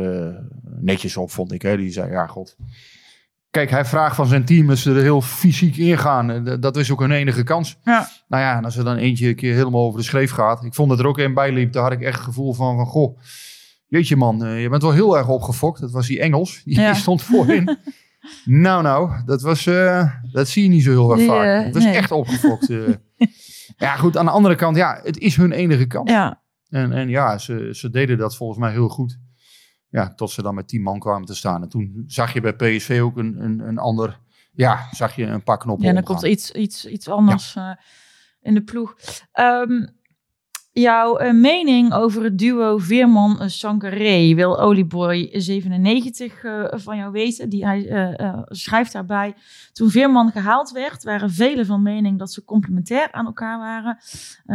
netjes 0.81 1.17
op, 1.17 1.31
vond 1.31 1.53
ik. 1.53 1.63
Hè. 1.63 1.77
Die 1.77 1.91
zei, 1.93 2.11
ja, 2.11 2.27
god. 2.27 2.57
Kijk, 3.51 3.71
hij 3.71 3.85
vraagt 3.85 4.17
van 4.17 4.27
zijn 4.27 4.45
team 4.45 4.67
dat 4.67 4.79
ze 4.79 4.95
er 4.95 5.03
heel 5.03 5.21
fysiek 5.21 5.77
ingaan. 5.77 6.31
En 6.31 6.45
dat- 6.45 6.63
Dat 6.63 6.77
is 6.77 6.91
ook 6.91 7.01
hun 7.01 7.11
enige 7.13 7.43
kans. 7.43 7.79
Ja. 7.83 8.09
Nou 8.29 8.43
ja, 8.43 8.57
en 8.57 8.65
als 8.65 8.77
er 8.77 8.85
dan 8.85 8.97
eentje 8.97 9.29
een 9.29 9.35
keer 9.37 9.55
helemaal 9.55 9.85
over 9.87 9.99
de 9.99 10.05
schreef 10.05 10.31
gaat. 10.31 10.65
Ik 10.65 10.75
vond 10.75 10.89
dat 10.89 10.99
er 10.99 11.07
ook 11.07 11.19
een 11.19 11.35
bij 11.35 11.53
liep. 11.53 11.73
Daar 11.73 11.83
had 11.83 11.93
ik 11.93 12.01
echt 12.01 12.15
het 12.17 12.25
gevoel 12.25 12.53
van, 12.55 12.77
van 12.77 12.87
goh. 12.87 13.19
Jeetje 13.93 14.17
man, 14.17 14.45
eh, 14.45 14.63
je 14.63 14.69
bent 14.69 14.83
wel 14.83 14.93
heel 14.93 15.17
erg 15.17 15.29
opgefokt. 15.29 15.81
Dat 15.81 15.91
was 15.91 16.07
die 16.07 16.21
Engels. 16.21 16.61
Die 16.65 16.81
Ja. 16.81 16.95
stond 16.95 17.23
voorin. 17.23 17.79
nou, 18.45 18.83
nou, 18.83 19.25
dat, 19.25 19.43
was, 19.43 19.67
eh, 19.67 20.11
dat 20.33 20.49
zie 20.49 20.63
je 20.63 20.69
niet 20.69 20.83
zo 20.83 20.91
heel 20.91 21.11
erg 21.11 21.19
Die, 21.19 21.29
vaak. 21.29 21.45
eh, 21.59 21.65
Het 21.65 21.75
was 21.75 21.85
nee. 21.85 21.95
echt 21.95 22.11
opgefokt. 22.11 22.67
ja, 23.77 23.97
goed, 23.97 24.17
aan 24.17 24.25
de 24.25 24.31
andere 24.31 24.55
kant, 24.55 24.77
ja, 24.77 25.01
het 25.03 25.19
is 25.19 25.37
hun 25.37 25.53
enige 25.53 25.87
kans. 25.87 26.11
Ja, 26.11 26.43
En, 26.69 26.93
en 26.93 27.09
ja, 27.09 27.39
ze, 27.39 27.69
ze 27.73 27.91
deden 27.91 28.19
dat 28.19 28.37
volgens 28.37 28.59
mij 28.59 28.71
heel 28.73 28.89
goed. 28.89 29.19
Ja, 29.89 30.15
tot 30.15 30.31
ze 30.31 30.43
dan 30.43 30.55
met 30.55 30.69
tien 30.69 30.83
man 30.83 30.99
kwamen 30.99 31.27
te 31.27 31.35
staan. 31.35 31.63
En 31.63 31.69
toen 31.69 32.05
zag 32.07 32.33
je 32.33 32.41
bij 32.41 32.53
PSV 32.55 33.01
ook 33.03 33.17
een, 33.17 33.45
een, 33.45 33.61
een 33.61 33.79
ander... 33.79 34.21
Ja, 34.55 34.89
zag 34.91 35.17
je 35.17 35.25
een 35.27 35.43
paar 35.43 35.59
knoppen 35.59 35.87
ja 35.87 35.93
dan 35.93 36.03
omgaan. 36.03 36.17
komt 36.21 36.33
iets, 36.33 36.51
iets, 36.51 36.87
iets 36.87 37.09
anders 37.09 37.57
in 38.41 38.55
de 38.55 38.63
ploeg. 38.63 38.95
Ehm, 39.33 39.87
jouw 40.73 41.17
eh, 41.17 41.33
mening 41.33 41.93
over 41.93 42.25
het 42.25 42.39
duo 42.39 42.79
Veerman-Sangaré 42.79 44.35
wil 44.35 44.77
Olieboy97 44.77 46.43
eh, 46.43 46.65
van 46.71 46.97
jou 46.97 47.13
weten. 47.13 47.49
Die, 47.49 47.67
hij 47.67 47.89
eh, 47.89 48.43
schrijft 48.45 48.93
daarbij... 48.93 49.35
Toen 49.73 49.91
Veerman 49.91 50.31
gehaald 50.31 50.71
werd, 50.71 51.03
waren 51.03 51.31
velen 51.31 51.67
van 51.67 51.83
mening 51.83 52.19
dat 52.19 52.33
ze 52.33 52.45
complementair 52.45 53.13
aan 53.13 53.27
elkaar 53.27 53.59
waren. 53.59 53.99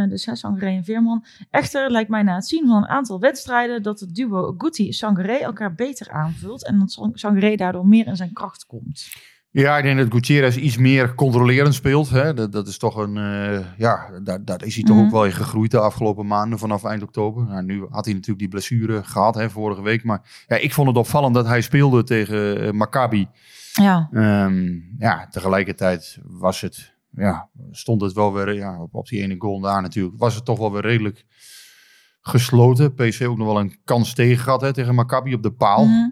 Dus 0.08 0.26
hè, 0.26 0.36
Sangaré 0.36 0.70
en 0.70 0.84
Veerman. 0.84 1.24
Echter 1.50 1.90
lijkt 1.90 2.10
mij 2.10 2.22
na 2.22 2.34
het 2.34 2.46
zien 2.46 2.66
van 2.66 2.76
een 2.76 2.88
aantal 2.88 3.20
wedstrijden... 3.20 3.82
dat 3.82 4.00
het 4.00 4.14
duo 4.14 4.54
Guti-Sangaré 4.58 5.36
elkaar 5.36 5.74
beter 5.74 6.10
aanvult... 6.10 6.66
en 6.66 6.78
dat 6.78 6.92
Sang- 6.92 7.18
Sangaré 7.18 7.54
daardoor 7.56 7.86
meer 7.86 8.06
in 8.06 8.16
zijn 8.16 8.32
kracht 8.32 8.66
komt. 8.66 9.06
Ja, 9.50 9.76
ik 9.78 9.82
denk 9.84 9.98
dat 9.98 10.12
Gutierrez 10.12 10.56
iets 10.56 10.76
meer 10.76 11.14
controlerend 11.14 11.74
speelt. 11.74 12.08
Hè. 12.10 12.34
Dat, 12.34 12.52
dat 12.52 12.68
is 12.68 12.78
toch 12.78 12.96
een... 12.96 13.16
eh, 13.16 13.64
ja, 13.78 14.10
daar, 14.22 14.44
daar 14.44 14.64
is 14.64 14.74
hij 14.74 14.84
toch 14.84 14.96
Mhm. 14.96 15.04
ook 15.04 15.10
wel 15.12 15.24
in 15.24 15.32
gegroeid 15.32 15.70
de 15.70 15.78
afgelopen 15.80 16.26
maanden 16.26 16.58
vanaf 16.58 16.84
eind 16.84 17.02
oktober. 17.02 17.44
Nou, 17.44 17.64
nu 17.64 17.86
had 17.90 18.04
hij 18.04 18.14
natuurlijk 18.14 18.38
die 18.38 18.48
blessure 18.48 19.04
gehad 19.04 19.34
hè, 19.34 19.50
vorige 19.50 19.82
week. 19.82 20.04
Maar 20.04 20.44
ja, 20.46 20.56
ik 20.56 20.72
vond 20.72 20.88
het 20.88 20.96
opvallend 20.96 21.34
dat 21.34 21.46
hij 21.46 21.60
speelde 21.60 22.04
tegen 22.04 22.60
eh, 22.60 22.70
Maccabi. 22.72 23.28
Ja, 23.72 24.08
Ehm, 24.12 24.68
ja, 24.98 25.26
tegelijkertijd 25.30 26.18
was 26.24 26.60
het, 26.60 26.94
ja, 27.10 27.48
stond 27.70 28.00
het 28.00 28.12
wel 28.12 28.32
weer 28.32 28.54
ja, 28.54 28.82
op, 28.82 28.94
op 28.94 29.08
die 29.08 29.22
ene 29.22 29.34
goal 29.38 29.60
daar 29.60 29.82
natuurlijk. 29.82 30.18
Was 30.18 30.34
het 30.34 30.44
toch 30.44 30.58
wel 30.58 30.72
weer 30.72 30.82
redelijk 30.82 31.24
gesloten. 32.20 32.94
PSV 32.94 33.26
ook 33.28 33.38
nog 33.38 33.46
wel 33.46 33.60
een 33.60 33.76
kans 33.84 34.14
tegen 34.14 34.42
gehad 34.42 34.60
hè, 34.60 34.72
tegen 34.72 34.94
Maccabi 34.94 35.34
op 35.34 35.42
de 35.42 35.52
paal. 35.52 35.84
Mhm. 35.86 36.08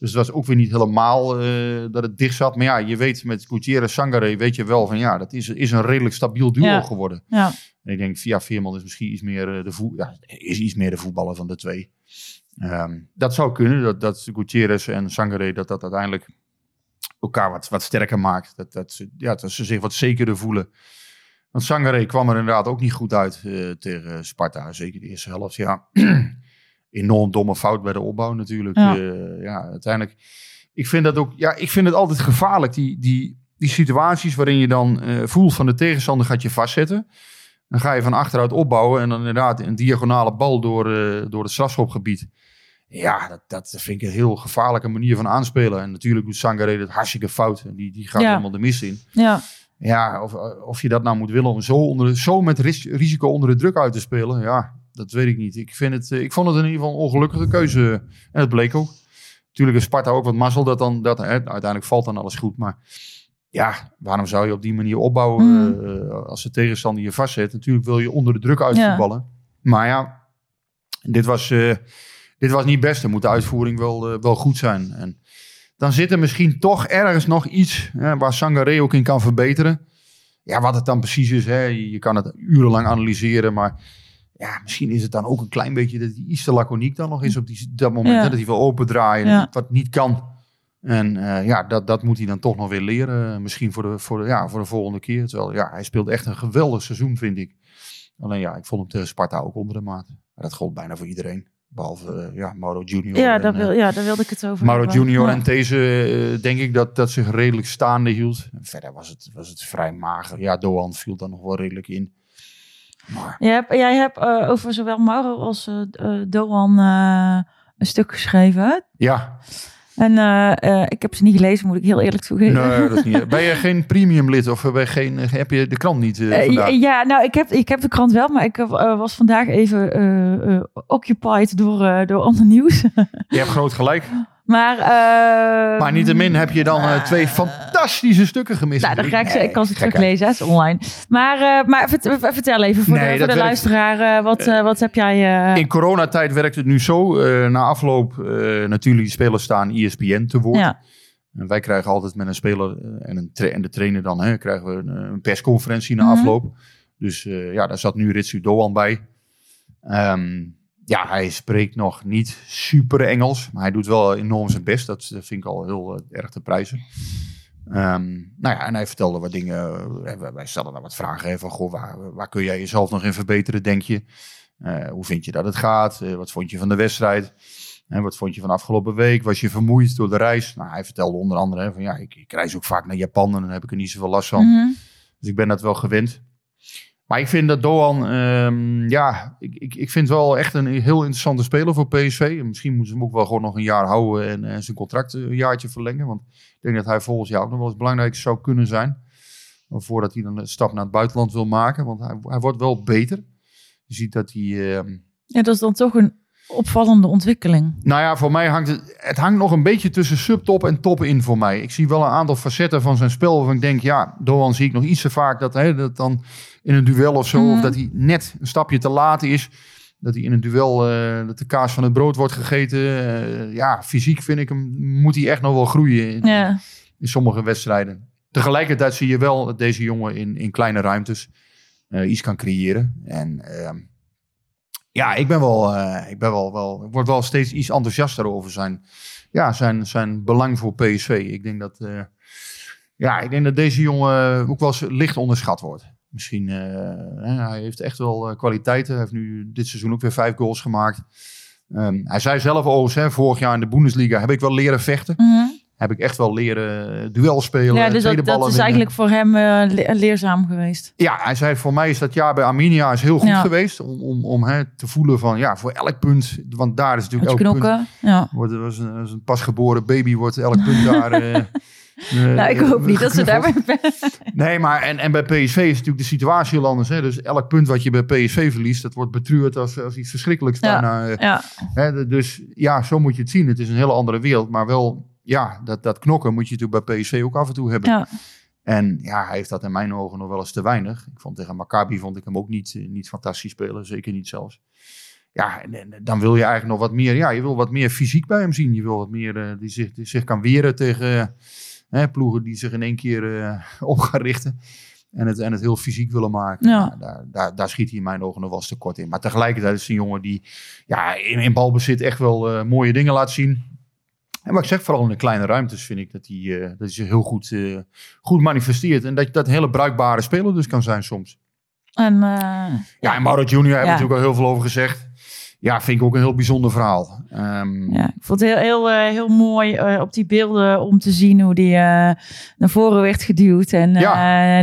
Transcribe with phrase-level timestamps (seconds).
[0.00, 2.56] Dus het was ook weer niet helemaal eh, dat het dicht zat.
[2.56, 5.70] Maar ja, je weet met Gutierrez Sangare weet je wel van ja, dat is, is
[5.70, 6.80] een redelijk stabiel duo Ja.
[6.80, 7.22] geworden.
[7.26, 7.52] ja.
[7.82, 10.74] En ik denk, via Veerman is misschien iets meer, eh, de, voe ja, is iets
[10.74, 11.90] meer de voetballer van de twee.
[12.56, 16.28] Ehm, dat zou kunnen, dat, dat Gutierrez en Sangare dat dat uiteindelijk
[17.20, 18.56] elkaar wat, wat sterker maakt.
[18.56, 20.68] Dat, dat, ze, ja, dat ze zich wat zekerder voelen.
[21.50, 24.72] Want Sangare kwam er inderdaad ook niet goed uit eh, tegen Sparta.
[24.72, 25.88] Zeker de eerste helft, ja.
[26.90, 28.76] Enorm domme fout bij de opbouw natuurlijk.
[28.76, 28.94] Ja.
[28.94, 30.16] Ja, ja uiteindelijk.
[30.74, 34.56] Ik vind dat ook, ja, ik vind het altijd gevaarlijk, die, die, die situaties waarin
[34.56, 37.06] je dan eh, voelt van de tegenstander gaat je vastzetten.
[37.68, 41.42] Dan ga je van achteruit opbouwen en dan inderdaad een diagonale bal door, eh, door
[41.42, 42.28] het strafschopgebied.
[42.86, 45.82] Ja, dat, dat vind ik een heel gevaarlijke manier van aanspelen.
[45.82, 47.62] En natuurlijk doet Sangare het hartstikke fout.
[47.66, 48.28] En Die, die gaat Ja.
[48.28, 48.98] helemaal de mist in.
[49.12, 49.40] Ja,
[49.78, 53.28] Ja, of, of je dat nou moet willen om zo, onder, zo met ris- risico
[53.28, 54.40] onder de druk uit te spelen.
[54.40, 55.56] Ja, dat weet ik niet.
[55.56, 58.02] Ik, vind het, eh, ik vond het in ieder geval een ongelukkige keuze.
[58.32, 58.90] En het bleek ook.
[59.48, 60.64] Natuurlijk is Sparta ook wat mazzel.
[60.64, 62.56] Dat dan, dat, hè, uiteindelijk valt dan alles goed.
[62.56, 62.78] Maar
[63.48, 65.84] ja, waarom zou je op die manier opbouwen Mhm.
[65.88, 67.52] eh, als de tegenstander je vastzet?
[67.52, 69.24] Natuurlijk wil je onder de druk uitvoetballen.
[69.60, 70.20] Maar ja,
[71.02, 71.74] dit was, eh,
[72.38, 73.02] dit was niet best.
[73.02, 74.92] Dan moet de uitvoering wel, wel goed zijn.
[74.92, 75.18] En
[75.76, 79.80] dan zit er misschien toch ergens nog iets hè, waar Sangaré ook in kan verbeteren.
[80.42, 83.82] Ja, wat het dan precies is, hè, je kan het urenlang analyseren, maar
[84.40, 87.08] ja, misschien is het dan ook een klein beetje dat hij iets te laconiek dan
[87.08, 88.14] nog is op die, dat moment.
[88.14, 88.22] Ja.
[88.22, 89.48] Hè, dat hij wil opendraaien, Ja.
[89.50, 90.28] wat niet kan.
[90.80, 93.42] En eh, ja, dat, dat moet hij dan toch nog weer leren.
[93.42, 95.26] Misschien voor de, voor de, ja, voor de volgende keer.
[95.26, 97.54] Terwijl ja, hij speelt echt een geweldig seizoen, vind ik.
[98.18, 100.08] Alleen ja, ik vond hem tegen Sparta ook onder de maat.
[100.08, 101.48] Maar dat gold bijna voor iedereen.
[101.68, 103.18] Behalve eh, ja, Mauro Junior.
[103.18, 104.92] Ja, daar, eh, wil, ja, daar wilde ik het over Mauro.
[104.92, 105.32] Junior Ja.
[105.32, 105.76] en deze
[106.36, 108.48] eh, denk ik dat, dat zich redelijk staande hield.
[108.52, 110.40] En verder was het, was het vrij mager.
[110.40, 112.12] Ja, Doan viel dan nog wel redelijk in.
[113.14, 118.12] Maar Jij hebt, jij hebt eh, over zowel Mauro als eh, eh, Doan een stuk
[118.12, 118.84] geschreven.
[118.96, 119.38] ja,
[119.94, 120.12] En
[120.88, 122.68] ik heb ze niet gelezen, moet ik heel eerlijk toegeven.
[122.68, 123.28] nee, dat is niet.
[123.34, 126.70] Ben je geen premium lid of ben je geen, heb je de krant niet vandaag?
[126.70, 128.56] ja, nou, ik heb, ik heb de krant wel, maar ik
[128.96, 132.80] was vandaag even occupied door, door ander nieuws.
[133.28, 134.04] Je hebt groot gelijk.
[134.50, 138.82] Maar, eh, Maar niettemin heb je dan eh, twee fantastische stukken gemist.
[138.82, 140.78] Nou, dan ga ik ze, ik kan ze teruglezen, het is online.
[141.08, 144.62] Maar, eh, maar vert- vertel even voor Nee, de, voor de luisteraar, eh, wat, eh,
[144.62, 145.50] wat heb jij...
[145.52, 147.18] eh, In coronatijd werkt het nu zo.
[147.20, 148.24] eh, na afloop, eh,
[148.68, 150.58] natuurlijk, die spelers staan E ESPN te woord.
[150.58, 150.78] ja.
[151.34, 154.22] En wij krijgen altijd met een speler eh, en, een tra- en de trainer dan,
[154.22, 156.12] hè, krijgen we een, eh, een persconferentie na Mhm.
[156.12, 156.56] afloop.
[156.98, 159.00] Dus eh, ja, daar zat nu Ritsu Doan bij.
[159.82, 160.42] Ehm,
[160.90, 164.86] ja, hij spreekt nog niet super Engels, maar hij doet wel enorm zijn best.
[164.86, 166.80] Dat vind ik al heel eh, erg te prijzen.
[167.66, 169.56] Ehm, nou ja, en hij vertelde wat dingen.
[170.04, 173.04] eh, wij- stelden daar wat vragen hè, van, goh, waar, waar kun jij jezelf nog
[173.04, 174.04] in verbeteren, denk je?
[174.58, 175.98] Eh, hoe vind je dat het gaat?
[175.98, 177.32] Wat vond je van de wedstrijd?
[177.88, 179.22] En wat vond je van afgelopen week?
[179.22, 180.54] Was je vermoeid door de reis?
[180.54, 183.34] Nou, hij vertelde onder andere hè, van ja, ik, ik reis ook vaak naar Japan
[183.34, 184.46] en dan heb ik er niet zoveel last van.
[184.46, 184.68] Mhm.
[185.20, 186.22] Dus ik ben dat wel gewend.
[187.10, 190.98] Maar ik vind dat Doan, ehm, ja, ik, ik, ik vind wel echt een heel
[190.98, 192.36] interessante speler voor PSV.
[192.38, 195.12] En misschien moeten ze hem ook wel gewoon nog een jaar houden en, zijn contract
[195.12, 196.06] een jaartje verlengen.
[196.06, 199.02] Want ik denk dat hij volgens jou ook nog wel eens belangrijk zou kunnen zijn.
[199.68, 201.84] Voordat hij dan een stap naar het buitenland wil maken.
[201.84, 203.24] Want hij, hij wordt wel beter.
[203.84, 204.76] Je ziet dat hij...
[204.76, 204.96] ehm,
[205.26, 206.19] ja, dat is dan toch een
[206.56, 207.74] opvallende ontwikkeling.
[207.82, 211.02] nou ja, voor mij hangt het, het hangt nog een beetje tussen subtop en top
[211.04, 211.60] in voor mij.
[211.60, 214.66] Ik zie wel een aantal facetten van zijn spel waarvan ik denk, ja, Doan zie
[214.66, 216.24] ik nog iets te vaak dat, hè, dat dan
[216.62, 217.50] in een duel of zo, Mhm.
[217.56, 219.48] of dat hij net een stapje te laat is.
[219.98, 222.78] Dat hij in een duel, eh, dat de kaas van het brood wordt gegeten.
[222.78, 226.58] Eh, ja, fysiek vind ik hem, moet hij echt nog wel groeien in, Ja,
[226.98, 228.08] in sommige wedstrijden.
[228.30, 231.28] Tegelijkertijd zie je wel dat deze jongen in, in kleine ruimtes
[231.88, 233.00] eh, iets kan creëren.
[233.04, 233.76] En ehm,
[234.92, 238.26] ja, ik ben wel, eh, ik ben wel, wel, ik word wel steeds iets enthousiaster
[238.26, 238.84] over zijn,
[239.30, 241.08] ja, zijn, zijn belang voor PSV.
[241.30, 242.00] Ik denk dat, eh,
[242.96, 245.84] ja, ik denk dat deze jongen ook wel eens licht onderschat wordt.
[246.08, 248.92] Misschien, hè, hij heeft echt wel kwaliteiten.
[248.92, 251.02] Hij heeft nu dit seizoen ook weer vijf goals gemaakt.
[251.74, 255.14] Ehm, hij zei zelf hè, vorig jaar in de Bundesliga heb ik wel leren vechten.
[255.16, 255.59] Mhm.
[255.80, 257.74] Heb ik echt wel leren duel spelen.
[257.74, 259.42] ja dus tweede dat, dat is eigenlijk voor hem eh,
[259.74, 260.92] le- leerzaam geweest.
[260.96, 263.40] Ja, hij zei voor mij is dat jaar bij Arminia is heel goed Ja.
[263.40, 263.80] geweest.
[263.80, 266.38] Om, om, om hè, te voelen van ja, voor elk punt.
[266.50, 267.50] Want daar is natuurlijk elk punt.
[267.58, 267.86] knokken.
[268.00, 268.28] Ja.
[268.32, 271.12] Wordt, als, een, als een pasgeboren baby wordt elk punt daar.
[271.12, 271.44] eh, eh,
[272.34, 273.54] Nou, ik hoop niet dat ze daarbij...
[274.34, 276.88] Nee, maar en, en bij PSV is natuurlijk de situatie heel anders.
[276.88, 277.02] Hè?
[277.02, 280.58] Dus elk punt wat je bij PSV verliest, dat wordt betreurd als, als iets verschrikkelijks.
[280.60, 280.72] Ja.
[280.80, 281.42] Daarna, eh, ja.
[281.74, 283.48] Hè, dus ja, zo moet je het zien.
[283.48, 284.50] Het is een hele andere wereld.
[284.50, 287.70] Maar wel, ja, dat, dat knokken moet je natuurlijk bij PSV ook af en toe
[287.70, 287.90] hebben.
[287.90, 288.08] Ja.
[288.62, 291.06] En ja, hij heeft dat in mijn ogen nog wel eens te weinig.
[291.12, 293.86] Ik vond tegen Maccabi vond ik hem ook niet, eh, niet fantastisch spelen.
[293.86, 294.60] Zeker niet zelfs.
[295.32, 297.14] Ja, en, en dan wil je eigenlijk nog wat meer.
[297.14, 298.74] Ja, je wil wat meer fysiek bij hem zien.
[298.74, 301.34] Je wil wat meer eh, die, zich, die zich kan weren tegen
[301.88, 304.60] hè, ploegen die zich in één keer eh, op gaan richten.
[305.10, 306.68] En het, en het heel fysiek willen maken.
[306.68, 306.78] Ja.
[306.78, 309.08] Nou, daar, daar, daar schiet hij in mijn ogen nog wel eens tekort in.
[309.08, 310.42] Maar tegelijkertijd is hij een jongen die
[310.86, 313.64] ja, in, in balbezit echt wel mooie dingen laat zien.
[314.42, 316.78] En wat ik zeg, vooral in de kleine ruimtes vind ik dat hij, eh, dat
[316.78, 317.78] hij zich heel goed, eh,
[318.20, 319.04] goed manifesteert.
[319.04, 321.38] En dat dat een hele bruikbare speler dus kan zijn soms.
[321.94, 325.09] En, eh, Ja, en Mauro Junior hebben we natuurlijk al heel veel over gezegd.
[325.60, 327.20] Ja, vind ik ook een heel bijzonder verhaal.
[327.30, 330.98] Ehm, Ja, ik vond het heel, heel, eh, heel mooi eh, op die beelden om
[330.98, 331.80] te zien hoe die eh,
[332.56, 333.72] naar voren werd geduwd.
[333.72, 333.92] En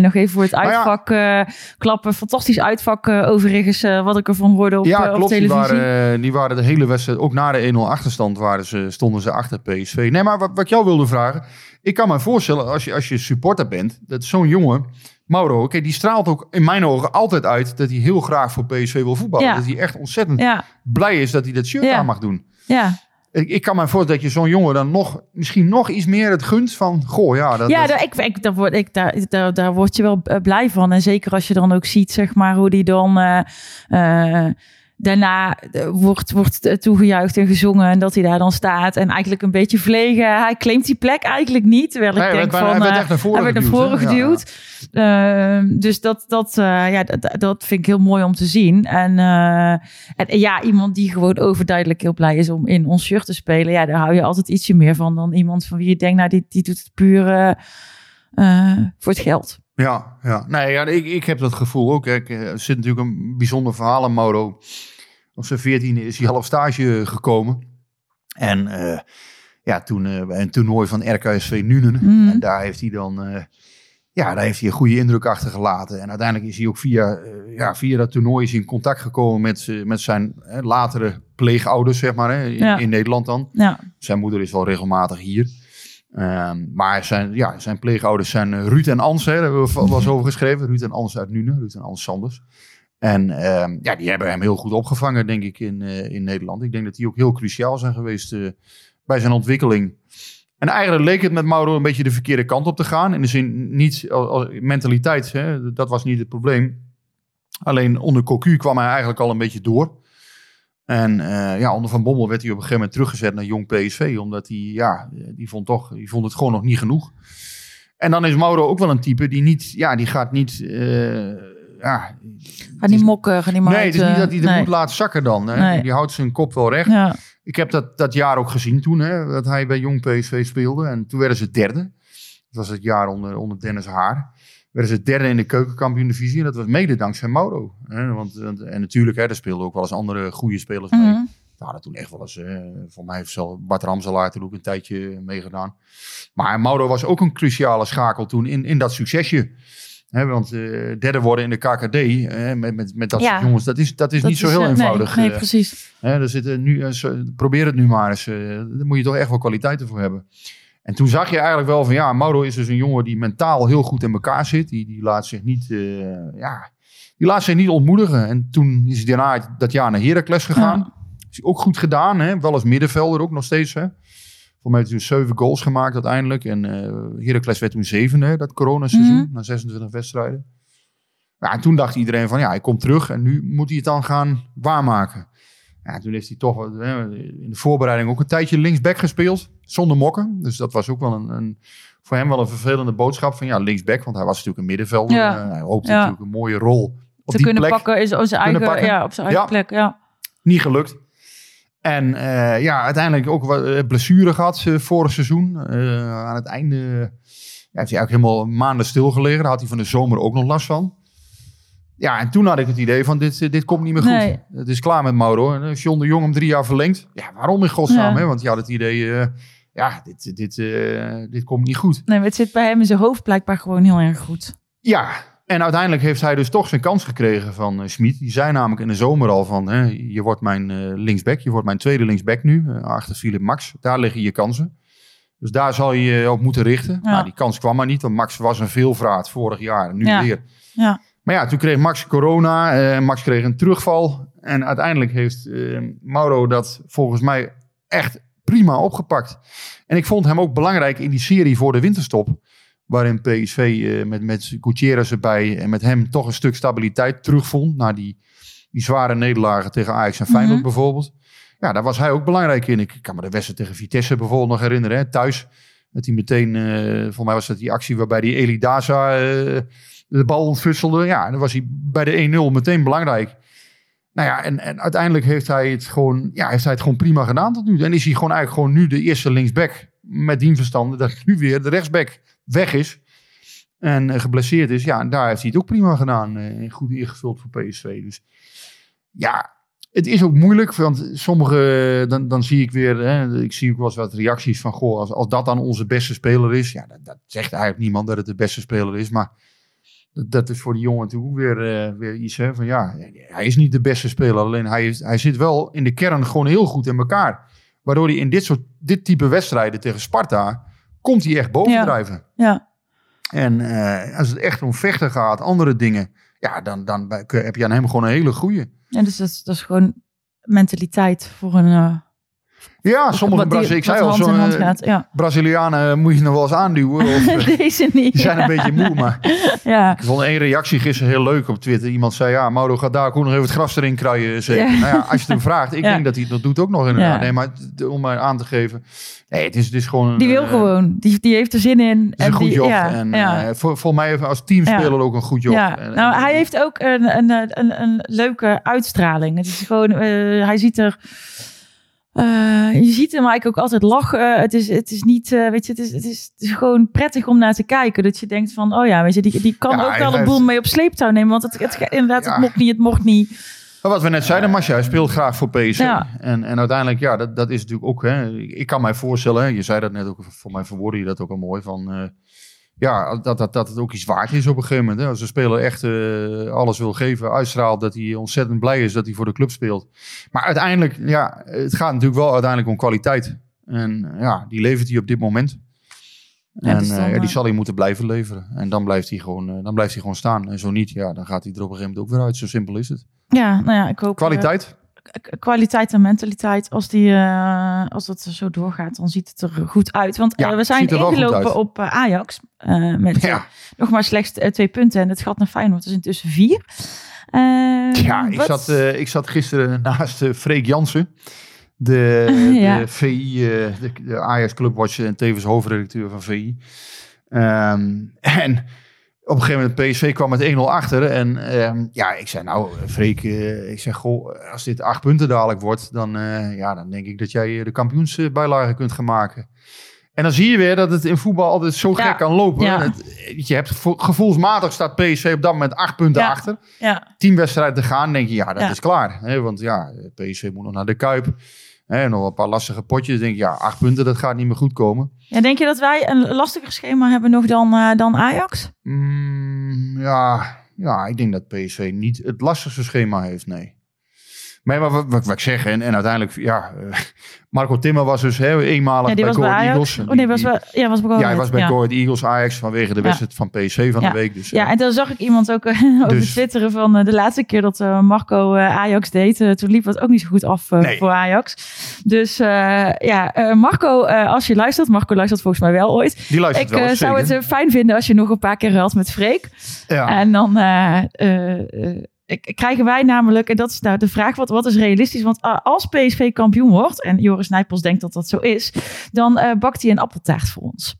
[0.01, 0.57] nog even voor het ja.
[0.57, 1.05] uitvak
[1.77, 2.13] klappen.
[2.13, 5.29] Fantastisch uitvak overigens, wat ik ervan hoorde op, ja, eh, op klopt.
[5.31, 5.75] Die televisie.
[5.77, 9.31] waren, die waren de hele wedstrijd, ook na de 1-0 achterstand, waren ze, stonden ze
[9.31, 10.09] achter PSV.
[10.11, 11.43] Nee, maar wat, wat ik jou wilde vragen.
[11.81, 14.85] Ik kan me voorstellen, als je, als je supporter bent, dat zo'n jongen,
[15.27, 18.65] Mauro, oké, die straalt ook in mijn ogen altijd uit dat hij heel graag voor
[18.65, 19.47] PSV wil voetballen.
[19.47, 19.55] Ja.
[19.55, 21.95] Dat hij echt ontzettend Ja, blij is dat hij dat shirt Ja.
[21.97, 22.45] aan mag doen.
[22.65, 23.05] ja.
[23.31, 26.29] Ik, ik kan me voorstellen dat je zo'n jongen dan nog, misschien nog iets meer
[26.31, 29.53] het gunt van, goh, ja, dat, ja dat- ik, ik, daar, word, ik, daar, daar,
[29.53, 30.91] daar word je wel eh, blij van.
[30.91, 33.17] En zeker als je dan ook ziet, zeg maar, hoe die dan...
[33.19, 33.39] eh,
[34.45, 34.53] eh,
[34.97, 39.41] daarna eh, wordt, wordt toegejuicht en gezongen en dat hij daar dan staat en eigenlijk
[39.41, 40.41] een beetje verlegen.
[40.41, 42.69] Hij claimt die plek eigenlijk niet, terwijl ik Nee, denk van...
[42.69, 44.01] hij werd eh, echt naar voren naar geduwd, voren?
[44.01, 44.53] Ja, geduwd.
[44.91, 48.85] Ehm, dus dat, dat, eh, ja, dat, dat vind ik heel mooi om te zien.
[48.85, 49.19] En,
[50.15, 53.73] en ja, iemand die gewoon overduidelijk heel blij is om in ons shirt te spelen.
[53.73, 56.29] Ja, daar hou je altijd ietsje meer van dan iemand van wie je denkt, nou,
[56.29, 57.55] die, die doet het puur
[58.97, 59.59] voor het geld.
[59.83, 60.45] Ja, ja.
[60.47, 62.03] Nee, ja, ik, ik heb dat gevoel ook.
[62.03, 64.59] Kijk, eh, er zit natuurlijk een bijzonder verhaal aan Mauro.
[65.33, 67.59] Op zijn veertiende is hij half stage gekomen.
[68.37, 68.99] En eh,
[69.63, 71.93] ja, toen eh, bij een toernooi van RKSV Nuenen.
[71.93, 72.29] Mhm.
[72.29, 73.45] En daar heeft hij dan...
[74.11, 76.01] ja, daar heeft hij een goede indruk achtergelaten.
[76.01, 77.19] En uiteindelijk is hij ook via,
[77.55, 82.31] ja, via dat toernooi is in contact gekomen met, met zijn latere pleegouders, zeg maar,
[82.31, 82.77] hè, in, Ja.
[82.77, 83.49] in Nederland dan.
[83.51, 85.47] Ja, Zijn moeder is wel regelmatig hier.
[86.11, 90.07] Ehm, maar zijn, ja, zijn pleegouders zijn eh, Ruud en Ans, daar hebben we eens
[90.07, 90.67] over geschreven.
[90.67, 92.41] Ruud en Ans uit Nuenen, Ruud en Ans Sanders.
[92.99, 96.63] En ehm, ja, die hebben hem heel goed opgevangen, denk ik, in, eh, in Nederland.
[96.63, 98.47] Ik denk dat die ook heel cruciaal zijn geweest eh,
[99.05, 99.93] bij zijn ontwikkeling.
[100.57, 103.13] En eigenlijk leek het met Mauro een beetje de verkeerde kant op te gaan.
[103.13, 106.85] In de zin, niet als- mentaliteit, hè, dat was niet het probleem.
[107.59, 109.97] Alleen onder Cocu kwam hij eigenlijk al een beetje door.
[110.87, 113.67] En eh, ja, onder Van Bommel werd hij op een gegeven moment teruggezet naar jong
[113.67, 114.17] PSV.
[114.19, 117.11] Omdat hij, ja, die vond, toch, die vond het gewoon nog niet genoeg.
[117.97, 121.27] En dan is Mauro ook wel een type die niet, ja, die gaat niet, eh,
[121.79, 122.17] ja.
[122.79, 124.59] ga niet mokken, ga niet maar Nee, het is niet dat hij de nee.
[124.59, 125.47] moed laat zakken dan.
[125.47, 125.57] Hè.
[125.57, 125.81] Nee.
[125.81, 126.89] Die houdt zijn kop wel recht.
[126.89, 130.45] Ja, Ik heb dat, dat jaar ook gezien toen, hè, dat hij bij Jong PSV
[130.45, 130.87] speelde.
[130.87, 131.91] En toen werden ze derde.
[132.49, 134.31] Dat was het jaar onder, onder Dennis Haar.
[134.71, 136.37] Werden ze derde in de keukenkampioen-divisie.
[136.37, 137.75] En dat was mede dankzij Mauro.
[137.87, 140.99] Hè, want, en natuurlijk, hè, daar speelden ook wel eens andere goede spelers mee.
[140.99, 141.21] Mhm.
[141.57, 144.53] We hadden toen echt wel eens, eh, voor mij heeft zelf Bart Ramselaar toen ook
[144.53, 145.75] een tijdje meegedaan.
[146.33, 149.51] Maar Mauro was ook een cruciale schakel toen in, in dat succesje.
[150.09, 150.59] Hè, want eh,
[150.99, 153.41] derde worden in de KKD eh, met, met, met dat Ja.
[153.41, 155.15] jongens, dat is, dat is Dat niet zo is, heel eenvoudig.
[155.15, 155.37] Nee, nee eh.
[155.37, 155.93] precies.
[155.99, 156.85] Hè, er zitten nu,
[157.35, 158.25] probeer het nu maar eens.
[158.25, 160.27] daar moet je toch echt wel kwaliteiten voor hebben.
[160.87, 163.67] En toen zag je eigenlijk wel van ja, Mauro is dus een jongen die mentaal
[163.67, 164.69] heel goed in elkaar zit.
[164.69, 166.71] Die, die laat zich niet, eh, ja,
[167.17, 168.27] die laat zich niet ontmoedigen.
[168.27, 170.79] En toen is hij daarna dat jaar naar Heracles gegaan.
[170.79, 170.93] Ja.
[171.29, 172.39] Is hij ook goed gedaan, hè?
[172.39, 173.73] wel als middenvelder ook nog steeds.
[173.73, 173.85] Hè?
[174.61, 176.45] Voor mij heeft hij toen zeven goals gemaakt uiteindelijk.
[176.45, 179.31] En eh Heracles werd toen zevende, dat coronaseizoen, Mhm.
[179.33, 180.45] na 26 wedstrijden.
[181.39, 183.85] Ja, en toen dacht iedereen van ja, hij komt terug en nu moet hij het
[183.85, 185.27] dan gaan waarmaken.
[185.87, 190.39] Ja, toen heeft hij toch in de voorbereiding ook een tijdje linksback gespeeld, zonder mokken.
[190.41, 191.57] Dus dat was ook wel een, een,
[192.01, 195.15] voor hem wel een vervelende boodschap van ja, linksback, want hij was natuurlijk een middenvelder.
[195.17, 195.43] Ja.
[195.43, 195.95] Eh, hij hoopte Ja.
[195.97, 196.93] natuurlijk een mooie rol op
[197.25, 197.73] Te die kunnen plek.
[197.75, 198.85] pakken is op zijn eigen, pakken.
[198.85, 199.49] ja, op zijn eigen Ja.
[199.51, 199.69] plek.
[199.69, 199.97] Ja.
[200.41, 200.95] Niet gelukt.
[201.81, 205.59] En eh, ja, uiteindelijk ook wat eh, blessure gehad eh, vorig seizoen.
[206.09, 206.75] Aan het einde
[207.71, 209.41] heeft hij eigenlijk helemaal maanden stilgelegen.
[209.41, 210.93] Daar had hij van de zomer ook nog last van.
[211.97, 214.11] Ja, en toen had ik het idee van dit, eh, dit komt niet meer goed.
[214.11, 214.39] Nee.
[214.53, 215.53] Het is klaar met Mauro.
[215.61, 217.07] En John de Jong hem drie jaar verlengt.
[217.13, 218.13] Ja, waarom in godsnaam?
[218.13, 218.19] Ja.
[218.19, 218.25] Hè?
[218.25, 219.25] Want je had het idee, eh,
[219.73, 222.01] ja, dit, dit, eh, dit komt niet goed.
[222.05, 224.55] Nee, maar het zit bij hem in zijn hoofd blijkbaar gewoon heel erg goed.
[224.79, 225.09] Ja,
[225.45, 228.19] en uiteindelijk heeft hij dus toch zijn kans gekregen van uh, Schmid.
[228.19, 231.65] Die zei namelijk in de zomer al van, hè, je wordt mijn linksback, je wordt
[231.65, 233.73] mijn tweede linksback nu, achter Philip Max.
[233.79, 234.77] Daar liggen je kansen.
[235.39, 236.99] Dus daar zal je je op moeten richten.
[237.03, 237.11] Ja.
[237.11, 240.23] Nou, die kans kwam maar niet, want Max was een veelvraat vorig jaar, nu Ja.
[240.23, 240.43] weer.
[240.73, 241.01] Ja.
[241.27, 244.31] Maar ja, toen kreeg Max corona, eh, Max kreeg een terugval.
[244.41, 247.53] En uiteindelijk heeft eh, Mauro dat volgens mij
[247.87, 249.39] echt prima opgepakt.
[249.87, 252.39] En ik vond hem ook belangrijk in die serie voor de winterstop.
[252.85, 257.77] Waarin PSV eh, met, met Gutierrez erbij en met hem toch een stuk stabiliteit terugvond.
[257.77, 258.19] Na die,
[258.71, 260.63] die zware nederlagen tegen Ajax en Feyenoord Mhm.
[260.63, 261.13] bijvoorbeeld.
[261.59, 262.79] Ja, daar was hij ook belangrijk in.
[262.79, 264.97] Ik kan me de wedstrijd tegen Vitesse bijvoorbeeld nog herinneren.
[264.97, 265.47] Hè, thuis.
[265.91, 269.61] Dat hij meteen, voor mij was dat die actie waarbij die Eli Daza eh,
[270.07, 271.05] de bal ontfutselde.
[271.05, 273.35] Ja, en dan was hij bij de 1-0 meteen belangrijk.
[274.13, 277.25] Nou ja, en, en uiteindelijk heeft hij, het gewoon, ja, heeft hij het gewoon prima
[277.25, 277.83] gedaan tot nu.
[277.83, 279.87] En is hij gewoon eigenlijk gewoon nu de eerste linksback.
[280.01, 282.99] Met dien verstande dat nu weer de rechtsback weg is.
[283.79, 284.83] En eh, geblesseerd is.
[284.83, 286.37] Ja, en daar heeft hij het ook prima gedaan.
[286.37, 288.03] eh, goed ingevuld voor PSV.
[288.03, 288.23] Dus
[289.11, 289.53] ja,
[289.91, 290.73] het is ook moeilijk.
[290.73, 294.61] Want sommige, dan, dan zie ik weer, hè, ik zie ook wel eens wat reacties
[294.61, 296.71] van, goh, als, als dat dan onze beste speler is.
[296.71, 299.09] Ja, dat, dat zegt eigenlijk niemand dat het de beste speler is.
[299.09, 299.31] Maar
[300.17, 302.95] dat, dat is voor die jongen natuurlijk ook weer, eh, weer iets hè, van, ja,
[303.13, 304.37] hij is niet de beste speler.
[304.37, 307.51] Alleen hij, is, hij zit wel in de kern gewoon heel goed in elkaar.
[307.81, 310.63] Waardoor hij in dit, soort, dit type wedstrijden tegen Sparta,
[311.01, 312.23] komt hij echt bovendrijven.
[312.35, 312.67] Ja.
[313.31, 317.63] En eh, als het echt om vechten gaat, andere dingen, ja, dan, dan heb je
[317.63, 318.65] aan hem gewoon een hele goeie.
[318.87, 319.93] ja dus dat is, dat is gewoon
[320.41, 321.95] mentaliteit voor een, eh,
[322.81, 324.71] Ja, sommige Brazilianen, ik zei al, zo'n eh.
[324.77, 325.07] Ja.
[325.11, 327.05] Brazilianen moet je nog wel eens aanduwen.
[327.05, 328.13] Of, eh, Deze niet.
[328.13, 328.41] die zijn ja.
[328.49, 329.19] een beetje moe, maar
[329.63, 329.91] Ja.
[329.91, 331.89] ik vond één reactie gisteren heel leuk op Twitter.
[331.89, 334.43] Iemand zei, ja, Mauro gaat daar ook nog even het gras erin kruien.
[334.43, 334.65] Zeker.
[334.65, 334.79] Ja.
[334.79, 336.87] Nou ja, als je het hem vraagt, ik denk dat hij dat doet ook nog
[336.87, 337.19] inderdaad.
[337.19, 337.47] Nee, maar
[337.89, 338.83] om maar aan te geven.
[339.29, 340.17] Nee, het is, het is gewoon...
[340.17, 340.95] Die wil eh, gewoon.
[340.99, 342.07] Die, die heeft er zin in.
[342.09, 342.69] Het is een En goed die, job.
[342.69, 345.53] En eh, voor, voor mij als teamspeler ook een goed job.
[345.53, 349.37] Ja, En- nou, en- hij heeft ook een, een, een, een leuke uitstraling.
[349.37, 349.99] Het is gewoon, eh,
[350.45, 350.97] hij ziet er.
[352.13, 352.25] eh,
[352.89, 354.39] je ziet hem eigenlijk ook altijd lachen.
[354.39, 356.91] Het is, het is niet, eh, weet je, het is, het, is, het is gewoon
[356.91, 358.03] prettig om naar te kijken.
[358.03, 360.25] Dat je denkt van, oh ja, weet je, die, die kan Ja, ook wel een
[360.25, 361.29] boel mee op sleeptouw nemen.
[361.29, 362.31] Want het, het, inderdaad, Ja.
[362.31, 363.29] het mocht niet, het mocht niet.
[363.81, 365.77] Maar wat we net zeiden, Masja, hij speelt graag voor PSV.
[365.79, 366.07] Ja.
[366.19, 368.01] En, en uiteindelijk, ja, dat, dat is natuurlijk ook...
[368.03, 371.05] Hè, ik, kan mij voorstellen, hè, je zei dat net ook, voor mij verwoordde je
[371.05, 371.91] dat ook al mooi, van...
[371.91, 372.03] eh,
[372.79, 375.01] ja, dat, dat, dat het ook iets waard is op een gegeven moment.
[375.01, 375.07] Hè.
[375.07, 379.05] Als een speler echt eh, alles wil geven, uitstraalt, dat hij ontzettend blij is dat
[379.05, 379.87] hij voor de club speelt.
[380.31, 383.37] Maar uiteindelijk, ja, het gaat natuurlijk wel uiteindelijk om kwaliteit.
[383.65, 385.57] En ja, die levert hij op dit moment.
[386.51, 388.47] Ja, en eh, ja, die eh, zal hij moeten blijven leveren.
[388.55, 390.51] En dan blijft hij gewoon, eh, dan blijft hij gewoon staan.
[390.51, 392.37] En zo niet, ja, dan gaat hij er op een gegeven moment ook weer uit.
[392.37, 393.05] Zo simpel is het.
[393.27, 394.09] Ja, nou ja, ik hoop...
[394.09, 394.75] eh, Kwaliteit?
[395.39, 399.93] Kwaliteit en mentaliteit, als, die, eh, als dat zo doorgaat, dan ziet het er goed
[399.93, 400.17] uit.
[400.17, 402.39] Want Ja, eh, we zijn ingelopen op eh, Ajax.
[402.97, 403.45] met Ja.
[403.77, 405.01] nog maar slechts twee punten.
[405.01, 406.61] En het gat naar Feyenoord is intussen vier.
[408.03, 411.09] Ja, ik zat, ik zat gisteren naast Freek Jansen.
[411.75, 412.25] De,
[412.61, 412.77] Ja.
[412.79, 413.33] de VI,
[413.79, 416.57] de, de Ajax Clubwatch en tevens hoofdredacteur van VI.
[417.29, 418.65] Ehm, en
[419.27, 421.03] op een gegeven moment PSV kwam met 1-0 achter.
[421.03, 425.27] En ehm, ja, ik zei nou, Freek, eh, ik zeg, goh, als dit acht punten
[425.27, 429.05] dadelijk wordt, dan, eh, ja, dan denk ik dat jij eh, de kampioensbijlage kunt gaan
[429.05, 429.47] maken.
[430.13, 432.07] En dan zie je weer dat het in voetbal altijd zo Ja.
[432.07, 432.65] gek kan lopen.
[432.65, 432.81] Ja.
[432.81, 433.03] Het-
[433.47, 436.29] je hebt gevo- gevoelsmatig staat PSV op dat moment acht punten Ja.
[436.29, 439.19] achter Ja, tien wedstrijden te gaan, denk je, ja, dat is klaar.
[439.21, 439.41] Hè?
[439.41, 441.25] Want ja, PSV moet nog naar de Kuip.
[441.87, 442.09] Hè?
[442.09, 443.19] Nog een paar lastige potjes.
[443.19, 445.11] denk je, ja, acht punten, dat gaat niet meer goed komen.
[445.17, 448.71] ja, denk je dat wij een lastiger schema hebben nog dan, eh, dan Ajax?
[448.81, 453.76] Mm, ja, ja, ik denk dat PSV niet het lastigste schema heeft, nee.
[454.67, 456.97] Maar wat, wat, wat ik zeg, en, en uiteindelijk, ja, eh,
[457.49, 459.43] Marco Timmer was dus hè, eenmalig Ja, bij Go.
[459.43, 459.99] Eagles.
[459.99, 461.67] Oh nee, was wel, ja, was bij ja, hij was bij ja.
[461.67, 464.33] Go Eagles Ajax vanwege de wedstrijd van PSV van de week.
[464.33, 467.13] Dus, Ja, eh, en toen zag ik iemand ook eh, over Dus- twitteren van de
[467.13, 469.37] laatste keer dat Marco Ajax deed.
[469.57, 470.97] toen liep het ook niet zo goed af Nee.
[470.97, 471.55] voor Ajax.
[472.03, 476.27] Dus eh, ja, Marco, als je luistert, Marco luistert volgens mij wel ooit.
[476.29, 478.93] die luistert Ik wel, zou het fijn vinden als je nog een paar keer ruilt
[478.95, 479.49] met Freek.
[479.87, 480.07] ja.
[480.19, 480.53] En dan
[482.35, 485.21] krijgen wij namelijk, en dat is nou de vraag, wat, wat is realistisch?
[485.21, 488.73] Want eh, als PSV kampioen wordt, en Joris Nijpels denkt dat dat zo is,
[489.11, 490.95] dan eh, bakt hij een appeltaart voor ons.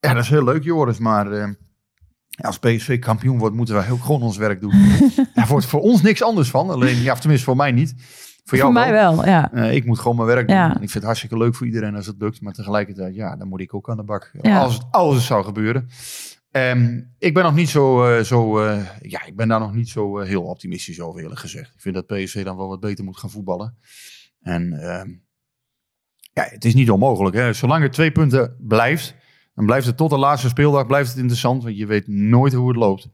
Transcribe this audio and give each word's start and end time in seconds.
Ja, 0.00 0.14
dat 0.14 0.22
is 0.22 0.28
heel 0.28 0.44
leuk, 0.44 0.64
Joris. 0.64 0.98
Maar 0.98 1.32
eh, 1.32 1.48
als 2.40 2.58
PSV 2.58 2.98
kampioen 2.98 3.38
wordt, 3.38 3.56
moeten 3.56 3.74
wij 3.74 3.90
ook 3.90 4.04
gewoon 4.04 4.22
ons 4.22 4.36
werk 4.36 4.60
doen. 4.60 4.72
Daar 5.34 5.46
wordt 5.46 5.66
voor 5.66 5.80
ons 5.80 6.02
niks 6.02 6.22
anders 6.22 6.50
van. 6.50 6.70
Alleen, 6.70 7.02
ja, 7.02 7.12
of 7.12 7.20
tenminste 7.20 7.46
voor 7.46 7.56
mij 7.56 7.72
niet. 7.72 7.94
Voor 8.44 8.58
jou 8.58 8.72
voor 8.72 8.82
mij 8.82 8.92
wel, 8.92 9.24
ja. 9.24 9.52
Eh, 9.52 9.74
ik 9.74 9.84
moet 9.84 9.98
gewoon 9.98 10.16
mijn 10.16 10.28
werk 10.28 10.46
doen. 10.48 10.56
Ja. 10.56 10.64
En 10.68 10.70
ik 10.70 10.78
vind 10.78 10.92
het 10.92 11.04
hartstikke 11.04 11.36
leuk 11.36 11.54
voor 11.54 11.66
iedereen 11.66 11.96
als 11.96 12.06
het 12.06 12.16
lukt. 12.18 12.40
Maar 12.40 12.52
tegelijkertijd, 12.52 13.14
ja, 13.14 13.36
dan 13.36 13.48
moet 13.48 13.60
ik 13.60 13.74
ook 13.74 13.90
aan 13.90 13.96
de 13.96 14.02
bak. 14.02 14.30
Ja. 14.42 14.60
Als, 14.60 14.74
het, 14.74 14.84
als 14.90 15.14
het 15.14 15.24
zou 15.24 15.44
gebeuren. 15.44 15.88
Ehm, 16.56 17.00
ik 17.18 17.34
ben 17.34 17.42
nog 17.42 17.54
niet 17.54 17.68
zo, 17.68 18.04
eh, 18.04 18.22
zo 18.22 18.58
eh, 18.58 18.86
ja, 19.00 19.24
ik 19.24 19.36
ben 19.36 19.48
daar 19.48 19.60
nog 19.60 19.74
niet 19.74 19.88
zo 19.88 20.18
eh, 20.18 20.28
heel 20.28 20.42
optimistisch 20.42 21.00
over 21.00 21.22
eerlijk 21.22 21.40
gezegd. 21.40 21.74
Ik 21.74 21.80
vind 21.80 21.94
dat 21.94 22.06
PSV 22.06 22.44
dan 22.44 22.56
wel 22.56 22.68
wat 22.68 22.80
beter 22.80 23.04
moet 23.04 23.18
gaan 23.18 23.30
voetballen. 23.30 23.76
En 24.40 24.72
ehm, 24.72 25.08
ja, 26.32 26.42
het 26.50 26.64
is 26.64 26.74
niet 26.74 26.90
onmogelijk. 26.90 27.36
Hè. 27.36 27.52
Zolang 27.52 27.82
het 27.82 27.92
twee 27.92 28.12
punten 28.12 28.56
blijft, 28.58 29.14
dan 29.54 29.66
blijft 29.66 29.86
het 29.86 29.96
tot 29.96 30.10
de 30.10 30.18
laatste 30.18 30.48
speeldag 30.48 30.86
blijft 30.86 31.08
het 31.08 31.18
interessant. 31.18 31.62
Want 31.62 31.76
je 31.76 31.86
weet 31.86 32.06
nooit 32.06 32.52
hoe 32.52 32.68
het 32.68 32.76
loopt. 32.76 33.08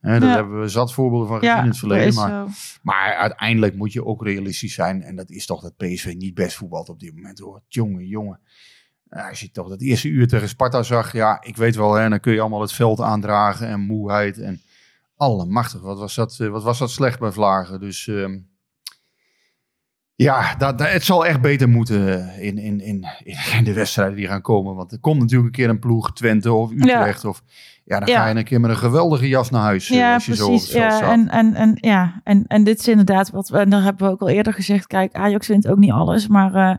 Hè, 0.00 0.20
daar 0.20 0.34
hebben 0.34 0.60
we 0.60 0.68
zat 0.68 0.92
voorbeelden 0.92 1.28
van 1.28 1.38
gezien 1.38 1.54
Ja, 1.54 1.62
in 1.62 1.68
het 1.68 1.78
verleden. 1.78 2.14
Maar 2.14 2.46
maar 2.82 3.14
uiteindelijk 3.14 3.76
moet 3.76 3.92
je 3.92 4.04
ook 4.04 4.24
realistisch 4.24 4.74
zijn. 4.74 5.02
En 5.02 5.16
dat 5.16 5.30
is 5.30 5.46
toch 5.46 5.62
dat 5.62 5.76
PSV 5.76 6.14
niet 6.16 6.34
best 6.34 6.56
voetbalt 6.56 6.88
op 6.88 7.00
dit 7.00 7.14
moment 7.14 7.38
hoor. 7.38 7.62
Jongen, 7.68 8.06
jongen. 8.06 8.40
Als 9.28 9.40
je 9.40 9.50
toch 9.50 9.68
dat 9.68 9.80
eerste 9.80 10.08
uur 10.08 10.28
tegen 10.28 10.48
Sparta 10.48 10.82
zag. 10.82 11.12
Ja, 11.12 11.38
ik 11.42 11.56
weet 11.56 11.76
wel. 11.76 11.94
Hè, 11.94 12.08
dan 12.08 12.20
kun 12.20 12.32
je 12.32 12.40
allemaal 12.40 12.60
het 12.60 12.72
veld 12.72 13.00
aandragen. 13.00 13.66
En 13.68 13.80
moeheid. 13.80 14.38
En 14.38 14.60
allemachtig. 15.16 15.80
Wat 15.80 15.98
was 15.98 16.14
dat, 16.14 16.36
eh, 16.40 16.48
wat 16.48 16.62
was 16.62 16.78
dat 16.78 16.90
slecht 16.90 17.18
bij 17.18 17.30
Vlagen. 17.32 17.80
Dus 17.80 18.08
ehm, 18.08 18.38
ja, 20.14 20.54
dat, 20.54 20.78
dat- 20.78 20.90
het 20.92 21.04
zal 21.04 21.26
echt 21.26 21.40
beter 21.40 21.68
moeten 21.68 22.28
in, 22.40 22.58
in, 22.58 22.80
in, 22.80 23.06
in 23.58 23.64
de 23.64 23.72
wedstrijden 23.72 24.16
die 24.16 24.26
gaan 24.26 24.40
komen. 24.42 24.74
Want 24.74 24.92
er 24.92 24.98
komt 25.00 25.20
natuurlijk 25.20 25.46
een 25.46 25.52
keer 25.62 25.68
een 25.68 25.78
ploeg. 25.78 26.12
Twente 26.12 26.52
of 26.52 26.70
Utrecht. 26.72 27.24
Of, 27.24 27.42
ja, 27.84 27.98
dan 27.98 28.08
Ja. 28.08 28.22
ga 28.22 28.28
je 28.28 28.34
een 28.36 28.44
keer 28.44 28.60
met 28.60 28.70
een 28.70 28.76
geweldige 28.76 29.28
jas 29.28 29.50
naar 29.50 29.62
huis. 29.62 29.90
eh, 29.90 29.96
Ja, 29.98 30.14
als 30.14 30.26
je 30.26 30.34
zo 30.36 30.46
precies. 30.48 30.72
Ja, 30.72 31.12
en, 31.12 31.28
en, 31.28 31.54
en, 31.54 31.72
ja 31.80 32.20
en, 32.24 32.44
en 32.46 32.64
dit 32.64 32.78
is 32.78 32.88
inderdaad 32.88 33.30
wat 33.30 33.48
we, 33.48 33.58
en 33.58 33.70
daar 33.70 33.82
hebben 33.82 34.06
we 34.06 34.12
ook 34.12 34.20
al 34.20 34.28
eerder 34.28 34.52
gezegd. 34.52 34.86
Kijk, 34.86 35.14
Ajax 35.14 35.46
wint 35.46 35.68
ook 35.68 35.78
niet 35.78 35.90
alles, 35.92 36.26
maar 36.28 36.54
eh, 36.54 36.78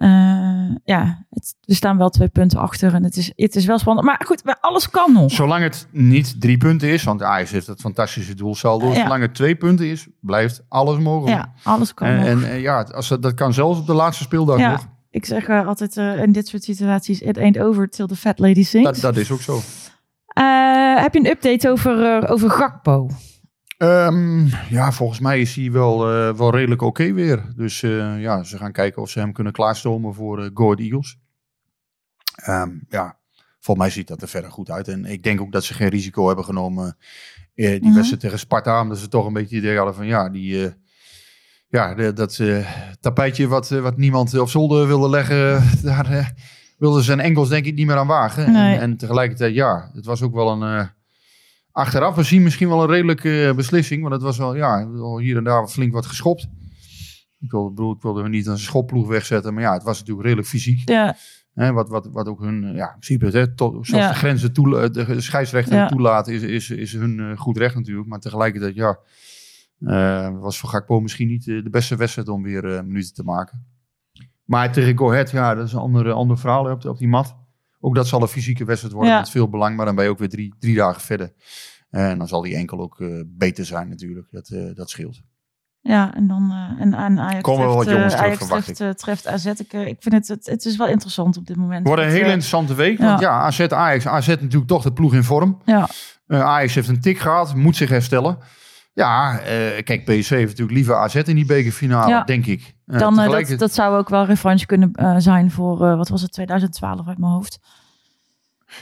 eh, 0.00 0.76
ja, 0.84 1.24
het, 1.30 1.54
we 1.64 1.74
staan 1.74 1.98
wel 1.98 2.08
twee 2.08 2.28
punten 2.28 2.58
achter 2.58 2.94
en 2.94 3.04
het 3.04 3.16
is, 3.16 3.32
het 3.36 3.56
is 3.56 3.64
wel 3.66 3.78
spannend. 3.78 4.06
Maar 4.06 4.22
goed, 4.26 4.42
alles 4.60 4.90
kan 4.90 5.12
nog. 5.12 5.30
Zolang 5.30 5.62
het 5.62 5.86
niet 5.90 6.40
drie 6.40 6.56
punten 6.56 6.88
is, 6.88 7.02
want 7.02 7.22
Ajax 7.22 7.50
heeft 7.50 7.66
dat 7.66 7.80
fantastische 7.80 8.34
doelsaldo. 8.34 8.88
Ja. 8.88 8.94
Zolang 8.94 9.22
het 9.22 9.34
twee 9.34 9.56
punten 9.56 9.86
is, 9.86 10.08
blijft 10.20 10.64
alles 10.68 10.98
mogelijk. 10.98 11.36
Ja, 11.36 11.52
alles 11.62 11.94
kan 11.94 12.08
en, 12.08 12.16
nog. 12.18 12.26
en 12.26 12.50
eh, 12.50 12.60
ja, 12.60 12.82
als 12.82 13.08
dat, 13.08 13.22
dat 13.22 13.34
kan 13.34 13.52
zelfs 13.52 13.78
op 13.78 13.86
de 13.86 13.94
laatste 13.94 14.22
speeldag 14.22 14.58
Ja. 14.58 14.70
nog. 14.70 14.86
Ik 15.10 15.24
zeg 15.24 15.46
eh, 15.46 15.66
altijd 15.66 15.96
in 15.96 16.32
dit 16.32 16.48
soort 16.48 16.62
situaties, 16.64 17.20
it 17.20 17.38
ain't 17.38 17.58
over 17.58 17.88
till 17.88 18.06
the 18.06 18.16
fat 18.16 18.38
lady 18.38 18.64
sings. 18.64 18.90
Dat, 18.90 19.00
dat 19.00 19.16
is 19.16 19.30
ook 19.30 19.40
zo. 19.40 19.60
Heb 20.94 21.14
je 21.14 21.18
een 21.18 21.30
update 21.30 21.70
over, 21.70 22.28
over 22.28 22.50
Gakpo? 22.50 23.10
Ehm, 23.80 24.46
ja, 24.68 24.92
volgens 24.92 25.20
mij 25.20 25.40
is 25.40 25.54
hij 25.56 25.72
wel, 25.72 26.10
eh, 26.10 26.34
wel 26.34 26.50
redelijk 26.54 26.82
oké 26.82 27.12
weer. 27.12 27.52
Dus 27.56 27.82
eh, 27.82 28.20
ja, 28.20 28.42
ze 28.42 28.56
gaan 28.56 28.72
kijken 28.72 29.02
of 29.02 29.10
ze 29.10 29.18
hem 29.18 29.32
kunnen 29.32 29.52
klaarstomen 29.52 30.14
voor 30.14 30.50
Go 30.54 30.64
Ahead 30.64 30.78
Eagles. 30.78 31.18
Ehm, 32.34 32.70
ja, 32.88 33.18
volgens 33.60 33.86
mij 33.86 33.94
ziet 33.94 34.08
dat 34.08 34.22
er 34.22 34.28
verder 34.28 34.50
goed 34.50 34.70
uit. 34.70 34.88
En 34.88 35.04
ik 35.04 35.22
denk 35.22 35.40
ook 35.40 35.52
dat 35.52 35.64
ze 35.64 35.74
geen 35.74 35.88
risico 35.88 36.26
hebben 36.26 36.44
genomen 36.44 36.96
die 37.54 37.80
wedstrijd 37.94 38.20
tegen 38.20 38.38
Sparta. 38.38 38.80
Omdat 38.80 38.98
ze 38.98 39.08
toch 39.08 39.26
een 39.26 39.32
beetje 39.32 39.56
het 39.56 39.64
idee 39.64 39.76
hadden 39.76 39.94
van 39.94 40.06
ja, 40.06 40.28
die... 40.28 40.72
ja, 41.68 41.94
de- 41.94 42.12
dat 42.12 42.38
eh, 42.38 42.70
tapijtje 43.00 43.46
wat, 43.48 43.68
wat 43.68 43.96
niemand 43.96 44.38
op 44.38 44.48
zolder 44.48 44.86
wilde 44.86 45.08
leggen, 45.08 45.62
daar 45.82 46.10
eh, 46.10 46.26
wilden 46.78 47.02
zijn 47.02 47.20
enkels 47.20 47.48
denk 47.48 47.64
ik 47.66 47.74
niet 47.74 47.86
meer 47.86 47.96
aan 47.96 48.06
wagen. 48.06 48.52
Nee. 48.52 48.74
En, 48.74 48.80
en 48.80 48.96
tegelijkertijd, 48.96 49.54
ja, 49.54 49.90
het 49.94 50.04
was 50.04 50.22
ook 50.22 50.34
wel 50.34 50.62
een, 50.62 50.90
eh, 51.72 51.82
achteraf 51.82 52.14
gezien 52.14 52.42
misschien 52.42 52.68
wel 52.68 52.82
een 52.82 52.88
redelijke 52.88 53.46
eh, 53.46 53.54
beslissing. 53.54 54.00
Want 54.02 54.14
het 54.14 54.22
was 54.22 54.38
wel, 54.38 54.54
ja, 54.54 54.88
hier 55.18 55.36
en 55.36 55.44
daar 55.44 55.68
flink 55.68 55.92
wat 55.92 56.06
geschopt. 56.06 56.48
Ik 57.40 57.50
wilde, 57.50 57.68
bedoel, 57.70 57.92
ik 57.94 58.02
wilde 58.02 58.22
hun 58.22 58.30
niet 58.30 58.46
een 58.46 58.58
schopploeg 58.58 59.08
wegzetten. 59.08 59.54
Maar 59.54 59.62
ja, 59.62 59.72
het 59.72 59.82
was 59.82 59.98
natuurlijk 59.98 60.24
redelijk 60.26 60.48
fysiek. 60.48 60.88
Ja, 60.88 61.16
Hè, 61.54 61.72
wat, 61.72 61.88
wat, 61.88 62.08
wat 62.12 62.26
ook 62.28 62.40
hun, 62.40 62.64
eh, 62.64 62.74
ja, 62.74 62.84
in 62.94 62.98
principe, 63.00 63.38
hè, 63.38 63.54
tot, 63.54 63.86
zoals 63.86 64.04
Ja. 64.04 64.08
de 64.08 64.14
grenzen 64.14 64.52
toe, 64.52 64.90
de, 64.90 65.20
scheidsrechter 65.20 65.74
Ja. 65.76 65.88
toelaten, 65.88 66.32
is, 66.34 66.42
is, 66.42 66.70
is 66.70 66.92
hun 66.92 67.20
eh, 67.20 67.38
goed 67.38 67.56
recht 67.56 67.74
natuurlijk. 67.74 68.08
Maar 68.08 68.20
tegelijkertijd, 68.20 68.74
ja, 68.74 68.98
eh, 69.80 70.38
was 70.40 70.58
voor 70.58 70.68
Gakpo 70.68 71.00
misschien 71.00 71.28
niet 71.28 71.48
eh, 71.48 71.62
de 71.62 71.70
beste 71.70 71.96
wedstrijd 71.96 72.28
om 72.28 72.42
weer 72.42 72.64
eh, 72.76 72.82
minuten 72.82 73.14
te 73.14 73.22
maken. 73.22 73.66
Maar 74.44 74.72
tegen 74.72 74.98
Go 74.98 75.10
Ahead, 75.10 75.30
ja, 75.30 75.54
dat 75.54 75.66
is 75.66 75.72
een 75.72 75.78
ander, 75.78 76.12
ander 76.12 76.38
verhaal 76.38 76.64
hè, 76.64 76.72
op, 76.72 76.84
op 76.84 76.98
die 76.98 77.08
mat. 77.08 77.36
Ook 77.80 77.94
dat 77.94 78.08
zal 78.08 78.22
een 78.22 78.28
fysieke 78.28 78.64
wedstrijd 78.64 78.94
worden 78.94 79.14
met 79.16 79.30
veel 79.30 79.48
belang. 79.48 79.76
Maar 79.76 79.86
dan 79.86 79.94
ben 79.94 80.04
je 80.04 80.10
ook 80.10 80.18
weer 80.18 80.28
drie, 80.28 80.54
drie 80.58 80.74
dagen 80.76 81.00
verder. 81.00 81.32
En 81.90 82.18
dan 82.18 82.28
zal 82.28 82.40
die 82.42 82.56
enkel 82.56 82.80
ook 82.80 83.00
eh, 83.00 83.08
beter 83.26 83.64
zijn 83.64 83.88
natuurlijk. 83.88 84.26
Dat, 84.30 84.48
eh, 84.48 84.74
dat 84.74 84.90
scheelt. 84.90 85.20
ja 85.80 86.14
en 86.14 86.26
dan 86.26 86.50
eh, 86.50 86.82
en 86.84 86.94
aan 86.96 87.18
Ajax 87.20 87.40
Komen 87.42 87.62
treft, 87.64 87.76
wat 87.84 87.94
jongens 87.94 88.12
eh, 88.14 88.18
terug, 88.20 88.40
Ajax 88.50 88.64
treft, 88.64 88.80
eh, 88.80 88.88
treft 88.90 89.26
AZ. 89.26 89.46
Ik, 89.46 89.72
eh, 89.72 89.86
ik 89.86 89.96
vind 90.00 90.14
het, 90.14 90.28
het, 90.28 90.46
het 90.46 90.64
is 90.64 90.76
wel 90.76 90.88
interessant 90.88 91.36
op 91.36 91.46
dit 91.46 91.56
moment. 91.56 91.78
Het 91.78 91.86
wordt 91.86 92.02
een 92.02 92.08
hele 92.08 92.20
eh, 92.24 92.26
interessante 92.26 92.74
week. 92.74 92.98
Want 92.98 93.20
ja, 93.20 93.40
AZ, 93.40 93.60
Ajax. 93.60 94.06
AZ 94.06 94.26
natuurlijk 94.26 94.66
toch 94.66 94.82
de 94.82 94.92
ploeg 94.92 95.14
in 95.14 95.24
vorm. 95.24 95.60
Ja, 95.64 95.88
Eh, 96.26 96.42
Ajax 96.42 96.74
heeft 96.74 96.88
een 96.88 97.00
tik 97.00 97.18
gehad, 97.18 97.54
moet 97.54 97.76
zich 97.76 97.88
herstellen. 97.88 98.38
Ja, 99.00 99.38
eh, 99.38 99.82
kijk, 99.84 100.04
PSV 100.04 100.28
heeft 100.30 100.48
natuurlijk 100.48 100.76
liever 100.76 100.94
AZ 100.96 101.14
in 101.14 101.34
die 101.34 101.46
bekerfinale, 101.46 102.08
Ja. 102.10 102.22
denk 102.24 102.46
ik. 102.46 102.74
Eh, 102.86 102.98
dan, 102.98 103.18
eh, 103.18 103.24
tegelijk- 103.24 103.48
dat, 103.48 103.58
dat 103.58 103.72
zou 103.74 103.96
ook 103.98 104.08
wel 104.08 104.24
revanche 104.24 104.66
kunnen 104.66 104.92
zijn 105.18 105.50
voor, 105.50 105.78
wat 105.96 106.08
was 106.08 106.22
het, 106.22 106.32
2012 106.32 107.08
uit 107.08 107.18
mijn 107.18 107.32
hoofd. 107.32 107.58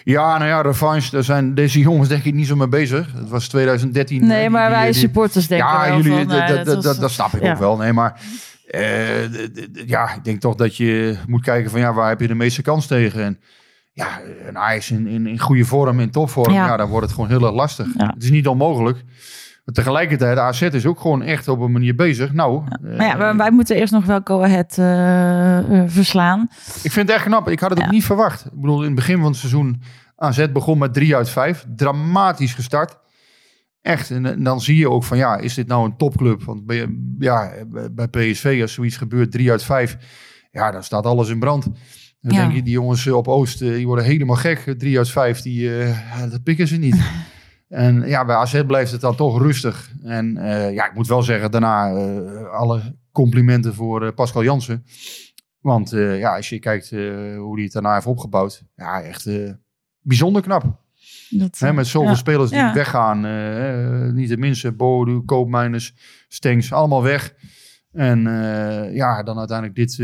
Ja, 0.04 0.38
nou 0.38 0.50
ja, 0.50 0.60
revanche, 0.60 1.10
daar 1.10 1.24
zijn 1.24 1.54
deze 1.54 1.80
jongens 1.80 2.08
denk 2.08 2.24
ik 2.24 2.34
niet 2.34 2.46
zo 2.46 2.56
mee 2.56 2.68
bezig. 2.68 3.12
Het 3.14 3.28
was 3.28 3.48
2013. 3.48 4.26
Nee, 4.26 4.50
maar 4.50 4.70
wij 4.70 4.82
die- 4.84 4.92
die- 4.92 5.00
supporters 5.00 5.46
denken 5.46 5.66
Ja, 5.68 5.96
jullie, 5.96 6.12
van, 6.12 6.26
dat- 6.28 6.64
dat, 6.64 6.82
dat 6.82 6.98
was- 6.98 7.14
snap 7.14 7.32
ik 7.32 7.42
ja. 7.42 7.52
ook 7.52 7.58
wel. 7.58 7.76
Nee, 7.76 7.92
maar 7.92 8.20
ja, 9.86 10.14
ik 10.14 10.24
denk 10.24 10.40
toch 10.40 10.54
dat 10.54 10.76
je 10.76 11.16
moet 11.26 11.42
kijken 11.42 11.70
van 11.70 11.80
ja, 11.80 11.92
waar 11.92 12.08
heb 12.08 12.20
je 12.20 12.26
de 12.26 12.34
meeste 12.34 12.62
kans 12.62 12.86
tegen? 12.86 13.22
En 13.24 13.40
ja, 13.92 14.20
een 14.46 14.58
Ajax 14.58 14.90
in, 14.90 15.06
in, 15.06 15.26
in 15.26 15.38
goede 15.38 15.64
vorm, 15.64 16.00
in 16.00 16.10
topvorm, 16.10 16.52
ja. 16.52 16.66
Ja. 16.66 16.76
dan 16.76 16.88
wordt 16.88 17.06
het 17.06 17.14
gewoon 17.14 17.30
heel 17.30 17.42
erg 17.46 17.54
lastig. 17.54 17.86
Ja. 17.96 18.06
Het 18.14 18.22
is 18.22 18.30
niet 18.30 18.46
onmogelijk. 18.48 19.04
Maar 19.68 19.76
tegelijkertijd, 19.76 20.38
AZ 20.38 20.62
is 20.62 20.86
ook 20.86 21.00
gewoon 21.00 21.22
echt 21.22 21.48
op 21.48 21.60
een 21.60 21.72
manier 21.72 21.94
bezig. 21.94 22.32
Nou, 22.32 22.62
Maar 22.80 23.06
ja, 23.06 23.12
eh, 23.12 23.18
wij, 23.18 23.36
wij 23.36 23.50
moeten 23.50 23.76
eerst 23.76 23.92
nog 23.92 24.04
wel 24.04 24.20
Go 24.24 24.42
Ahead 24.42 24.78
eh, 24.78 25.58
eh, 25.58 25.84
verslaan. 25.86 26.48
Ik 26.82 26.92
vind 26.92 27.08
het 27.08 27.16
echt 27.16 27.24
knap. 27.26 27.48
Ik 27.48 27.60
had 27.60 27.70
het 27.70 27.78
Ja. 27.78 27.84
ook 27.84 27.90
niet 27.90 28.04
verwacht. 28.04 28.44
Ik 28.44 28.60
bedoel, 28.60 28.78
in 28.78 28.86
het 28.86 28.94
begin 28.94 29.16
van 29.18 29.26
het 29.26 29.36
seizoen 29.36 29.82
AZ 30.16 30.46
begon 30.52 30.78
met 30.78 30.94
3 30.94 31.16
uit 31.16 31.28
5. 31.30 31.66
Dramatisch 31.76 32.54
gestart. 32.54 32.98
Echt. 33.82 34.10
En, 34.10 34.26
en 34.26 34.42
dan 34.42 34.60
zie 34.60 34.76
je 34.76 34.90
ook 34.90 35.04
van, 35.04 35.16
ja, 35.16 35.36
is 35.36 35.54
dit 35.54 35.66
nou 35.66 35.84
een 35.84 35.96
topclub? 35.96 36.42
Want 36.42 36.66
bij, 36.66 36.88
ja, 37.18 37.50
bij 37.90 38.08
PSV, 38.08 38.58
als 38.62 38.72
zoiets 38.72 38.96
gebeurt, 38.96 39.32
3 39.32 39.50
uit 39.50 39.62
5. 39.64 39.96
Ja, 40.50 40.70
dan 40.70 40.82
staat 40.82 41.06
alles 41.06 41.28
in 41.28 41.38
brand. 41.38 41.64
Dan 42.20 42.36
denk 42.36 42.52
je, 42.52 42.62
die 42.62 42.72
jongens 42.72 43.06
op 43.06 43.28
Oost, 43.28 43.62
eh, 43.62 43.68
die 43.68 43.86
worden 43.86 44.04
helemaal 44.04 44.36
gek. 44.36 44.74
3 44.78 44.98
uit 44.98 45.10
5, 45.10 45.40
die, 45.40 45.78
eh, 45.82 46.20
dat 46.30 46.42
pikken 46.42 46.68
ze 46.68 46.76
niet. 46.76 46.96
En 47.68 48.02
ja, 48.06 48.24
bij 48.24 48.36
AZ 48.36 48.62
blijft 48.66 48.92
het 48.92 49.00
dan 49.00 49.16
toch 49.16 49.38
rustig. 49.38 49.92
En 50.02 50.36
eh, 50.36 50.74
ja, 50.74 50.86
ik 50.88 50.94
moet 50.94 51.06
wel 51.06 51.22
zeggen, 51.22 51.50
daarna 51.50 51.90
eh, 51.90 52.50
alle 52.50 52.96
complimenten 53.12 53.74
voor 53.74 54.06
eh, 54.06 54.14
Pascal 54.14 54.42
Jansen. 54.42 54.84
Want 55.60 55.90
ja, 55.90 56.36
als 56.36 56.48
je 56.48 56.58
kijkt 56.58 56.90
hoe 56.90 57.52
hij 57.54 57.62
het 57.62 57.72
daarna 57.72 57.94
heeft 57.94 58.06
opgebouwd. 58.06 58.62
Ja, 58.76 59.02
echt 59.02 59.30
bijzonder 60.00 60.42
knap. 60.42 60.62
Dat, 61.28 61.74
met 61.74 61.86
zoveel 61.86 62.08
ja. 62.08 62.14
spelers 62.14 62.50
die 62.50 62.58
Ja. 62.58 62.74
weggaan. 62.74 63.20
niet 64.14 64.28
de 64.28 64.36
minste. 64.36 64.72
Bodu, 64.72 65.20
Koopmijners, 65.20 65.94
Stengs, 66.28 66.72
allemaal 66.72 67.02
weg. 67.02 67.34
En 67.92 68.22
ja, 68.92 69.22
dan 69.22 69.38
uiteindelijk 69.38 69.76
dit, 69.76 69.96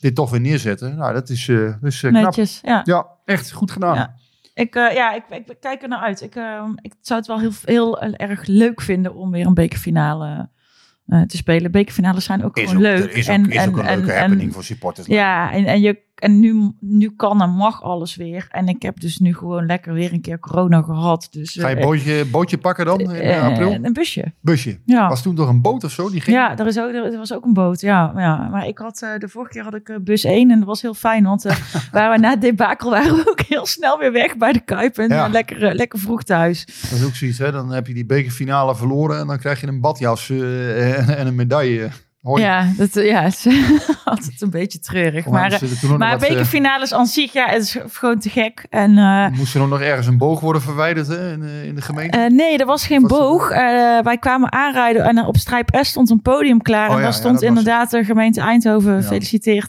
dit 0.00 0.14
toch 0.14 0.30
weer 0.30 0.40
neerzetten. 0.40 0.96
Nou, 0.96 1.12
dat 1.12 1.28
is, 1.28 1.48
is 1.82 2.02
eh, 2.02 2.10
knap. 2.10 2.24
Netjes, 2.24 2.60
ja. 2.62 2.80
Ja, 2.84 3.06
echt 3.24 3.52
goed 3.52 3.70
gedaan. 3.70 3.94
Ja. 3.94 4.14
Ik, 4.58 4.74
eh, 4.74 4.94
ja, 4.94 5.12
ik, 5.12 5.22
ik, 5.28 5.56
kijk 5.60 5.82
er 5.82 5.88
naar 5.88 5.98
uit. 5.98 6.22
Ik, 6.22 6.34
eh, 6.36 6.64
ik 6.80 6.92
zou 7.00 7.18
het 7.18 7.28
wel 7.28 7.40
heel, 7.40 7.52
heel 7.64 8.00
erg 8.00 8.46
leuk 8.46 8.80
vinden 8.80 9.14
om 9.14 9.30
weer 9.30 9.46
een 9.46 9.54
bekerfinale 9.54 10.48
eh, 11.06 11.22
te 11.22 11.36
spelen. 11.36 11.70
Bekerfinales 11.70 12.24
zijn 12.24 12.44
ook 12.44 12.56
Is 12.56 12.70
gewoon 12.70 12.76
ook, 12.86 12.98
leuk. 12.98 13.10
er 13.10 13.16
is 13.16 13.28
ook, 13.28 13.34
en, 13.34 13.50
is 13.50 13.56
en, 13.56 13.68
ook 13.68 13.76
een 13.76 13.86
en, 13.86 13.96
leuke 13.98 14.12
en- 14.12 14.20
happening 14.20 14.52
voor 14.52 14.64
supporters. 14.64 15.06
Ja, 15.06 15.52
en, 15.52 15.64
en, 15.64 15.80
je, 15.80 15.98
en 16.20 16.40
nu, 16.40 16.72
nu 16.80 17.10
kan 17.16 17.42
en 17.42 17.50
mag 17.50 17.82
alles 17.82 18.16
weer. 18.16 18.46
En 18.50 18.68
ik 18.68 18.82
heb 18.82 19.00
dus 19.00 19.18
nu 19.18 19.34
gewoon 19.34 19.66
lekker 19.66 19.92
weer 19.92 20.12
een 20.12 20.20
keer 20.20 20.38
corona 20.38 20.82
gehad. 20.82 21.28
Dus, 21.30 21.52
Ga 21.52 21.68
je 21.68 21.76
eh, 21.76 21.82
bootje, 21.82 22.24
bootje 22.24 22.58
pakken 22.58 22.84
dan 22.86 23.00
in 23.00 23.10
eh, 23.10 23.36
eh, 23.36 23.44
april? 23.44 23.78
Een 23.82 23.92
busje. 23.92 24.32
Busje. 24.40 24.78
Ja. 24.84 25.08
Was 25.08 25.22
toen 25.22 25.34
toch 25.34 25.48
een 25.48 25.60
boot 25.62 25.84
of 25.84 25.90
zo? 25.90 26.10
Die 26.10 26.20
ging? 26.20 26.36
Ja, 26.36 26.58
er, 26.58 26.66
is 26.66 26.78
ook, 26.78 26.92
er 26.92 27.18
was 27.18 27.32
ook 27.32 27.44
een 27.44 27.52
boot. 27.52 27.80
Ja, 27.80 28.12
ja. 28.16 28.48
Maar 28.48 28.66
ik 28.66 28.78
had, 28.78 28.98
de 29.18 29.28
vorige 29.28 29.52
keer 29.52 29.62
had 29.62 29.74
ik 29.74 29.98
bus 30.04 30.24
1 30.24 30.50
en 30.50 30.58
dat 30.58 30.68
was 30.68 30.82
heel 30.82 30.94
fijn. 30.94 31.24
Want 31.24 31.42
waren 31.92 32.12
we 32.12 32.18
na 32.18 32.30
het 32.30 32.40
debakel 32.40 32.90
waren 32.90 33.14
we 33.14 33.30
ook 33.30 33.40
heel 33.40 33.66
snel 33.66 33.98
weer 33.98 34.12
weg 34.12 34.36
bij 34.36 34.52
de 34.52 34.60
Kuip. 34.60 34.98
En 34.98 35.08
Ja. 35.08 35.28
lekker, 35.28 35.74
lekker 35.74 35.98
vroeg 35.98 36.22
thuis. 36.22 36.64
Dat 36.90 36.98
is 36.98 37.04
ook 37.04 37.14
zoiets, 37.14 37.38
hè? 37.38 37.52
Dan 37.52 37.70
heb 37.70 37.86
je 37.86 37.94
die 37.94 38.06
bekerfinale 38.06 38.76
verloren 38.76 39.18
en 39.18 39.26
dan 39.26 39.38
krijg 39.38 39.60
je 39.60 39.66
een 39.66 39.80
badjas 39.80 40.30
en, 40.30 41.08
en 41.18 41.26
een 41.26 41.34
medaille. 41.34 41.90
Hoi. 42.22 42.42
Ja, 42.42 42.72
dat, 42.76 42.96
eh, 42.96 43.06
ja, 43.06 43.22
het 43.30 43.46
is 43.46 43.96
altijd 44.04 44.40
een 44.42 44.50
beetje 44.50 44.78
treurig. 44.78 45.26
Maar, 45.26 45.52
eh, 45.52 45.92
maar 45.96 46.12
eh, 46.12 46.18
bekerfinales 46.18 46.94
aan 46.94 47.06
zich, 47.06 47.32
ja, 47.32 47.46
het 47.48 47.62
is 47.62 47.76
gewoon 47.92 48.18
te 48.18 48.30
gek. 48.30 48.66
En 48.70 48.98
eh, 48.98 49.28
Moest 49.28 49.54
er 49.54 49.68
nog 49.68 49.80
ergens 49.80 50.06
een 50.06 50.18
boog 50.18 50.40
worden 50.40 50.62
verwijderd 50.62 51.06
hè, 51.06 51.32
in, 51.32 51.40
de- 51.40 51.62
in 51.66 51.74
de 51.74 51.80
gemeente? 51.82 52.18
nee, 52.18 52.58
er 52.58 52.66
was 52.66 52.86
geen 52.86 53.00
Was 53.00 53.10
boog. 53.10 53.48
Wij 54.02 54.16
kwamen 54.20 54.52
aanrijden 54.52 55.04
en 55.04 55.24
op 55.24 55.36
Strijp 55.36 55.78
S 55.82 55.88
stond 55.88 56.10
een 56.10 56.22
podium 56.22 56.62
klaar. 56.62 56.88
Oh 56.88 56.94
en 56.94 57.00
daar 57.00 57.10
ja, 57.10 57.12
stond 57.16 57.34
was 57.34 57.42
inderdaad 57.42 57.90
de 57.90 58.04
gemeente 58.04 58.40
Eindhoven 58.40 59.02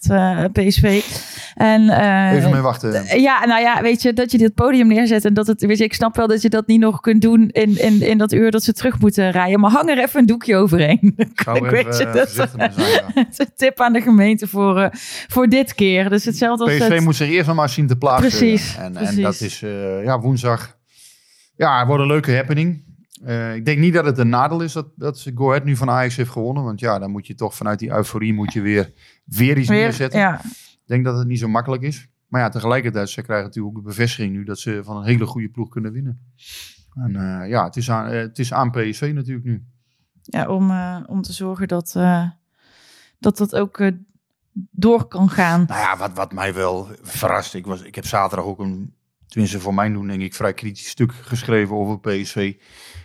eh, 0.10 0.44
PSV. 0.52 1.04
En, 1.56 1.90
eh, 1.90 2.34
Even 2.38 2.52
mee 2.52 2.62
wachten. 2.62 3.20
Ja, 3.20 3.46
nou 3.46 3.62
ja, 3.62 3.82
weet 3.82 4.02
je, 4.02 4.14
dat 4.14 4.32
je 4.32 4.38
dit 4.38 4.54
podium 4.54 4.88
neerzet 4.88 5.26
en 5.26 5.34
dat 5.34 5.48
het, 5.48 5.66
weet 5.66 5.78
je, 5.78 5.84
ik 5.84 5.94
snap 5.94 6.16
wel 6.16 6.28
dat 6.28 6.42
je 6.42 6.50
dat 6.50 6.68
niet 6.68 6.80
nog 6.80 7.00
kunt 7.00 7.22
doen 7.22 7.50
in, 7.50 7.78
in, 7.82 8.02
in 8.02 8.18
dat 8.18 8.32
uur 8.32 8.52
dat 8.52 8.64
ze 8.64 8.74
terug 8.74 9.00
moeten 9.00 9.32
rijden, 9.32 9.60
maar 9.60 9.72
hang 9.72 9.90
er 9.90 10.00
even 10.00 10.20
een 10.20 10.26
doekje 10.26 10.56
overheen. 10.56 11.14
Even, 11.18 11.62
weet 11.70 11.98
je 11.98 12.06
eh, 12.06 12.14
dat- 12.14 12.30
zijn, 12.30 12.50
ja. 12.58 13.26
Is 13.32 13.40
een 13.40 13.52
tip 13.56 13.80
aan 13.82 13.94
de 13.94 14.02
gemeente 14.02 14.48
voor, 14.48 14.80
eh, 14.80 14.90
voor 15.28 15.48
dit 15.48 15.76
keer. 15.76 16.10
Dus 16.10 16.26
hetzelfde 16.26 16.64
als 16.64 16.74
PSV 16.74 16.90
het, 16.90 17.04
moet 17.04 17.16
zich 17.16 17.30
eerst 17.30 17.48
nog 17.48 17.56
maar 17.56 17.70
zien 17.70 17.88
te 17.88 17.96
plaatsen. 17.96 18.30
Precies, 18.30 18.78
En, 18.78 18.98
en 18.98 19.22
dat 19.22 19.42
is 19.42 19.60
ja, 20.04 20.20
woensdag. 20.20 20.78
Ja, 21.56 21.86
wordt 21.86 22.02
een 22.02 22.08
leuke 22.08 22.36
happening. 22.36 22.88
Ik 23.56 23.66
denk 23.66 23.78
niet 23.80 23.94
dat 23.94 24.06
het 24.06 24.18
een 24.18 24.30
nadeel 24.30 24.62
is 24.62 24.74
dat, 24.74 24.88
dat 24.96 25.26
Go 25.36 25.48
Ahead 25.50 25.64
nu 25.64 25.76
van 25.76 25.90
Ajax 25.90 26.16
heeft 26.16 26.30
gewonnen. 26.30 26.64
Want 26.64 26.80
ja, 26.80 27.00
dan 27.00 27.12
moet 27.12 27.28
je 27.28 27.36
toch 27.36 27.56
vanuit 27.56 27.80
die 27.80 27.92
euforie 27.92 28.34
moet 28.34 28.54
je 28.54 28.62
weer, 28.62 28.92
weer 29.26 29.58
iets 29.58 29.70
weer, 29.70 29.80
neerzetten. 29.80 30.20
ja, 30.20 30.42
denk 30.90 31.06
dat 31.06 31.18
het 31.18 31.28
niet 31.28 31.40
zo 31.40 31.48
makkelijk 31.48 31.82
is. 31.82 32.08
Maar 32.28 32.42
ja, 32.42 32.50
tegelijkertijd, 32.50 33.10
ze 33.10 33.22
krijgen 33.22 33.46
natuurlijk 33.46 33.78
ook 33.78 33.84
de 33.84 33.90
bevestiging 33.90 34.34
nu 34.34 34.44
dat 34.44 34.60
ze 34.60 34.84
van 34.84 34.98
een 34.98 35.04
hele 35.04 35.26
goede 35.26 35.50
ploeg 35.50 35.70
kunnen 35.70 35.92
winnen. 35.92 36.20
En 36.94 37.16
eh, 37.16 37.50
ja, 37.50 37.64
het 37.64 37.76
is, 37.76 37.92
aan, 37.92 38.08
eh, 38.08 38.20
het 38.20 38.40
is 38.40 38.54
aan 38.54 38.72
PSV 38.72 39.12
natuurlijk 39.16 39.46
nu. 39.46 39.64
ja, 40.22 40.48
om, 40.48 40.70
eh, 40.72 41.00
om 41.06 41.22
te 41.22 41.34
zorgen 41.34 41.68
dat, 41.68 41.94
eh, 41.96 42.30
dat 43.20 43.38
dat 43.38 43.56
ook 43.56 43.80
eh, 43.80 43.92
door 44.72 45.08
kan 45.08 45.30
gaan. 45.30 45.64
Nou 45.68 45.80
ja, 45.80 45.98
wat, 45.98 46.14
wat 46.14 46.34
mij 46.34 46.54
wel 46.54 46.88
verrast. 47.02 47.54
Ik, 47.54 47.66
was, 47.66 47.82
ik 47.82 47.96
heb 47.96 48.06
zaterdag 48.06 48.46
ook 48.46 48.60
een, 48.60 48.94
tenminste 49.28 49.60
voor 49.60 49.74
mijn 49.74 49.94
doen 49.94 50.08
denk 50.08 50.22
ik, 50.22 50.34
vrij 50.34 50.54
kritisch 50.54 50.90
stuk 50.90 51.14
geschreven 51.14 51.76
over 51.76 52.00
PSV. 52.00 52.56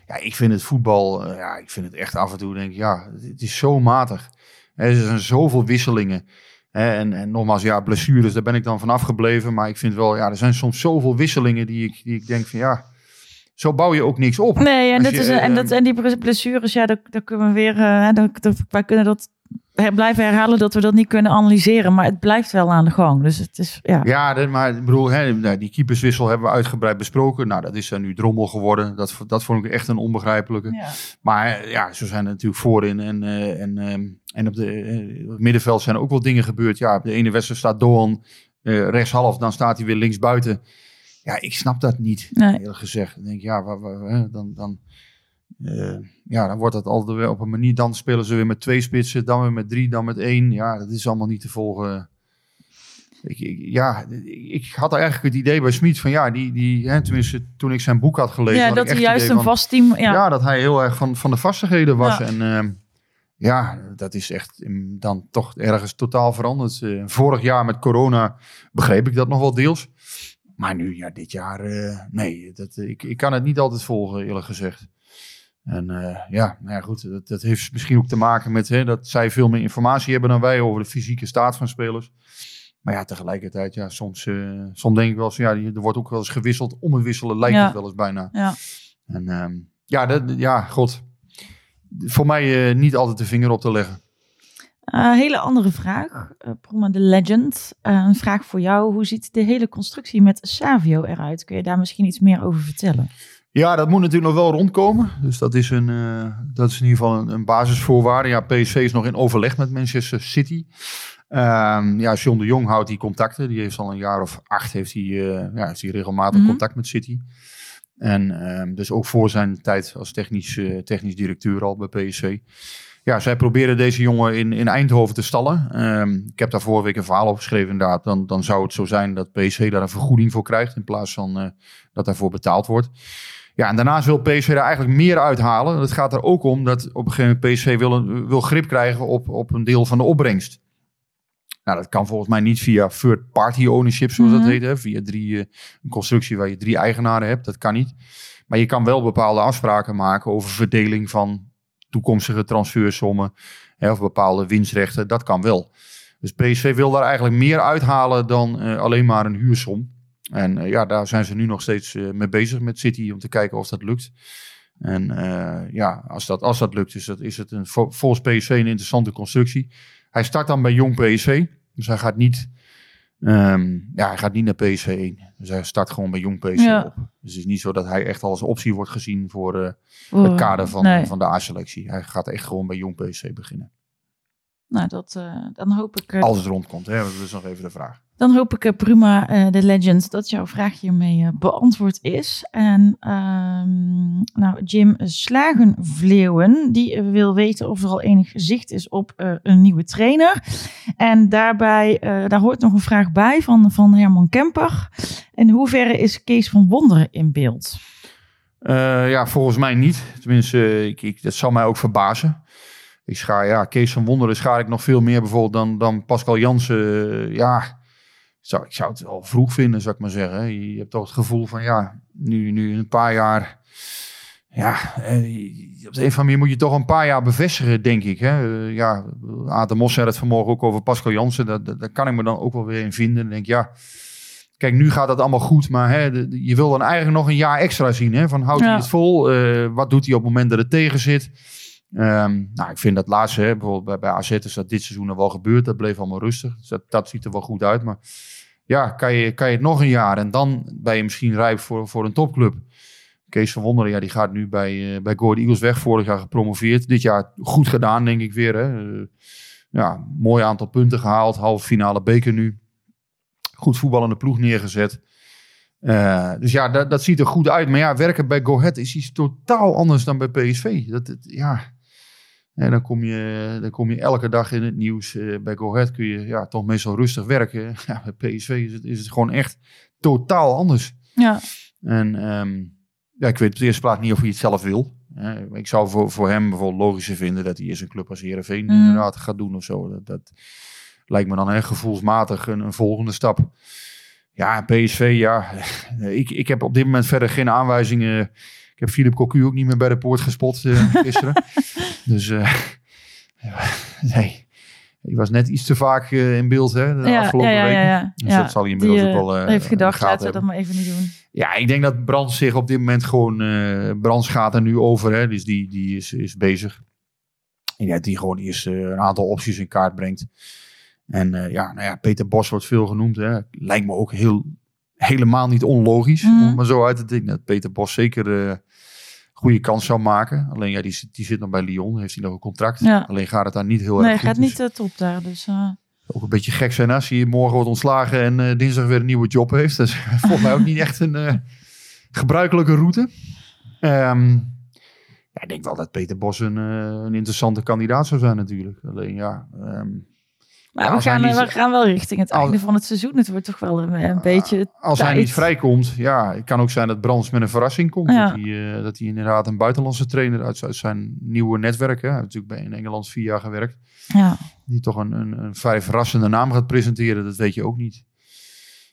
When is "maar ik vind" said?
9.55-9.95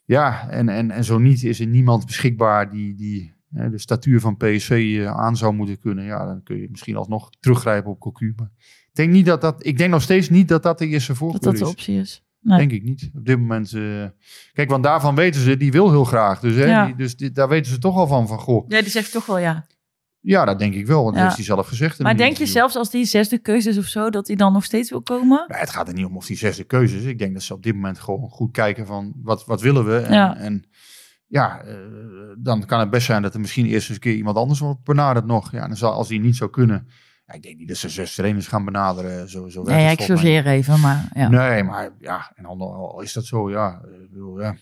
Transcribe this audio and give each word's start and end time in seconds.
Ja, 0.05 0.49
en, 0.49 0.69
en, 0.69 0.91
en 0.91 1.03
zo 1.03 1.17
niet 1.17 1.43
is 1.43 1.59
er 1.59 1.67
niemand 1.67 2.05
beschikbaar 2.05 2.69
die, 2.69 2.95
die 2.95 3.33
hè, 3.53 3.69
de 3.69 3.77
statuur 3.79 4.19
van 4.19 4.37
PSV 4.37 4.97
eh, 4.99 5.05
aan 5.19 5.37
zou 5.37 5.53
moeten 5.53 5.79
kunnen. 5.79 6.03
Ja, 6.05 6.25
dan 6.25 6.43
kun 6.43 6.57
je 6.57 6.67
misschien 6.69 6.95
alsnog 6.95 7.29
teruggrijpen 7.39 7.91
op 7.91 7.99
Cocu. 7.99 8.33
Maar 8.35 8.49
ik 8.91 8.97
denk, 8.97 9.11
niet 9.11 9.25
dat 9.25 9.41
dat, 9.41 9.65
ik 9.65 9.77
denk 9.77 9.91
nog 9.91 10.01
steeds 10.01 10.29
niet 10.29 10.47
dat 10.47 10.63
dat 10.63 10.77
de 10.79 10.87
eerste 10.87 11.07
Dat 11.11 11.17
voorkeur 11.17 11.41
dat 11.41 11.55
de 11.57 11.63
is. 11.63 11.69
optie 11.69 11.99
is. 11.99 12.23
Nee. 12.39 12.57
Denk 12.57 12.71
ik 12.71 12.83
niet. 12.83 13.09
Op 13.15 13.25
dit 13.25 13.37
moment. 13.39 13.73
eh, 13.73 14.05
kijk, 14.53 14.69
want 14.69 14.83
daarvan 14.83 15.15
weten 15.15 15.41
ze, 15.41 15.57
die 15.57 15.71
wil 15.71 15.89
heel 15.91 16.03
graag. 16.05 16.39
Dus, 16.39 16.55
hè, 16.55 16.65
Ja. 16.65 16.85
die, 16.85 16.95
dus 16.95 17.15
die- 17.15 17.31
daar 17.31 17.49
weten 17.49 17.71
ze 17.71 17.77
toch 17.77 17.95
al 17.95 18.07
van. 18.07 18.27
Van 18.27 18.39
goh, 18.39 18.65
Ja, 18.67 18.81
die 18.81 18.89
zegt 18.89 19.11
toch 19.11 19.25
wel 19.25 19.37
ja. 19.37 19.65
ja, 20.19 20.45
dat 20.45 20.59
denk 20.59 20.73
ik 20.73 20.85
wel. 20.87 20.97
Want 21.03 21.07
dat 21.09 21.15
Ja. 21.17 21.23
heeft 21.23 21.35
hij 21.35 21.45
zelf 21.45 21.67
gezegd. 21.67 21.99
Maar 21.99 22.17
denk 22.17 22.37
je 22.37 22.45
zelfs 22.45 22.75
als 22.75 22.89
die 22.91 23.05
zesde 23.05 23.37
keuze 23.37 23.69
is 23.69 23.77
of 23.77 23.85
zo, 23.85 24.09
dat 24.09 24.27
hij 24.27 24.35
dan 24.35 24.53
nog 24.53 24.63
steeds 24.63 24.89
wil 24.89 25.01
komen? 25.01 25.45
Nou, 25.47 25.59
het 25.59 25.69
gaat 25.69 25.87
er 25.87 25.93
niet 25.93 26.05
om 26.05 26.17
of 26.17 26.25
die 26.25 26.37
zesde 26.37 26.63
keuze 26.63 26.97
is. 26.97 27.03
Ik 27.03 27.19
denk 27.19 27.33
dat 27.33 27.43
ze 27.43 27.53
op 27.53 27.63
dit 27.63 27.73
moment 27.73 27.99
gewoon 27.99 28.29
goed 28.29 28.51
kijken 28.51 28.85
van 28.85 29.13
wat, 29.23 29.45
wat 29.45 29.61
willen 29.61 29.85
we. 29.85 29.95
En 29.97 30.13
Ja. 30.13 30.25
ja, 30.25 30.35
en, 30.35 30.63
ja 31.27 31.61
eh, 31.63 31.75
dan 32.37 32.65
kan 32.65 32.79
het 32.79 32.89
best 32.89 33.05
zijn 33.05 33.21
dat 33.21 33.33
er 33.33 33.39
misschien 33.39 33.65
eerst 33.65 33.87
eens 33.87 33.97
een 33.97 34.03
keer 34.03 34.15
iemand 34.15 34.37
anders 34.37 34.59
wordt 34.59 34.83
benaderd 34.83 35.25
nog. 35.25 35.51
Ja, 35.51 35.67
dan 35.67 35.77
zal, 35.77 35.91
als 35.93 36.07
die 36.07 36.19
niet 36.19 36.35
zou 36.35 36.49
kunnen. 36.49 36.87
Ja, 37.31 37.37
ik 37.37 37.43
denk 37.43 37.57
niet 37.57 37.67
dat 37.67 37.77
ze 37.77 37.89
zes 37.89 38.15
trainers 38.15 38.47
gaan 38.47 38.65
benaderen. 38.65 39.29
Zo, 39.29 39.47
Nee, 39.63 39.91
ik 39.91 40.01
chargeer 40.01 40.47
even, 40.47 40.79
maar 40.79 41.09
ja. 41.13 41.27
Nee, 41.29 41.63
maar 41.63 41.89
ja, 41.99 42.31
en 42.35 42.45
al 42.45 43.01
is 43.01 43.13
dat 43.13 43.25
zo, 43.25 43.49
ja. 43.49 43.81
Ik 44.01 44.11
bedoel, 44.11 44.41
ja. 44.41 44.55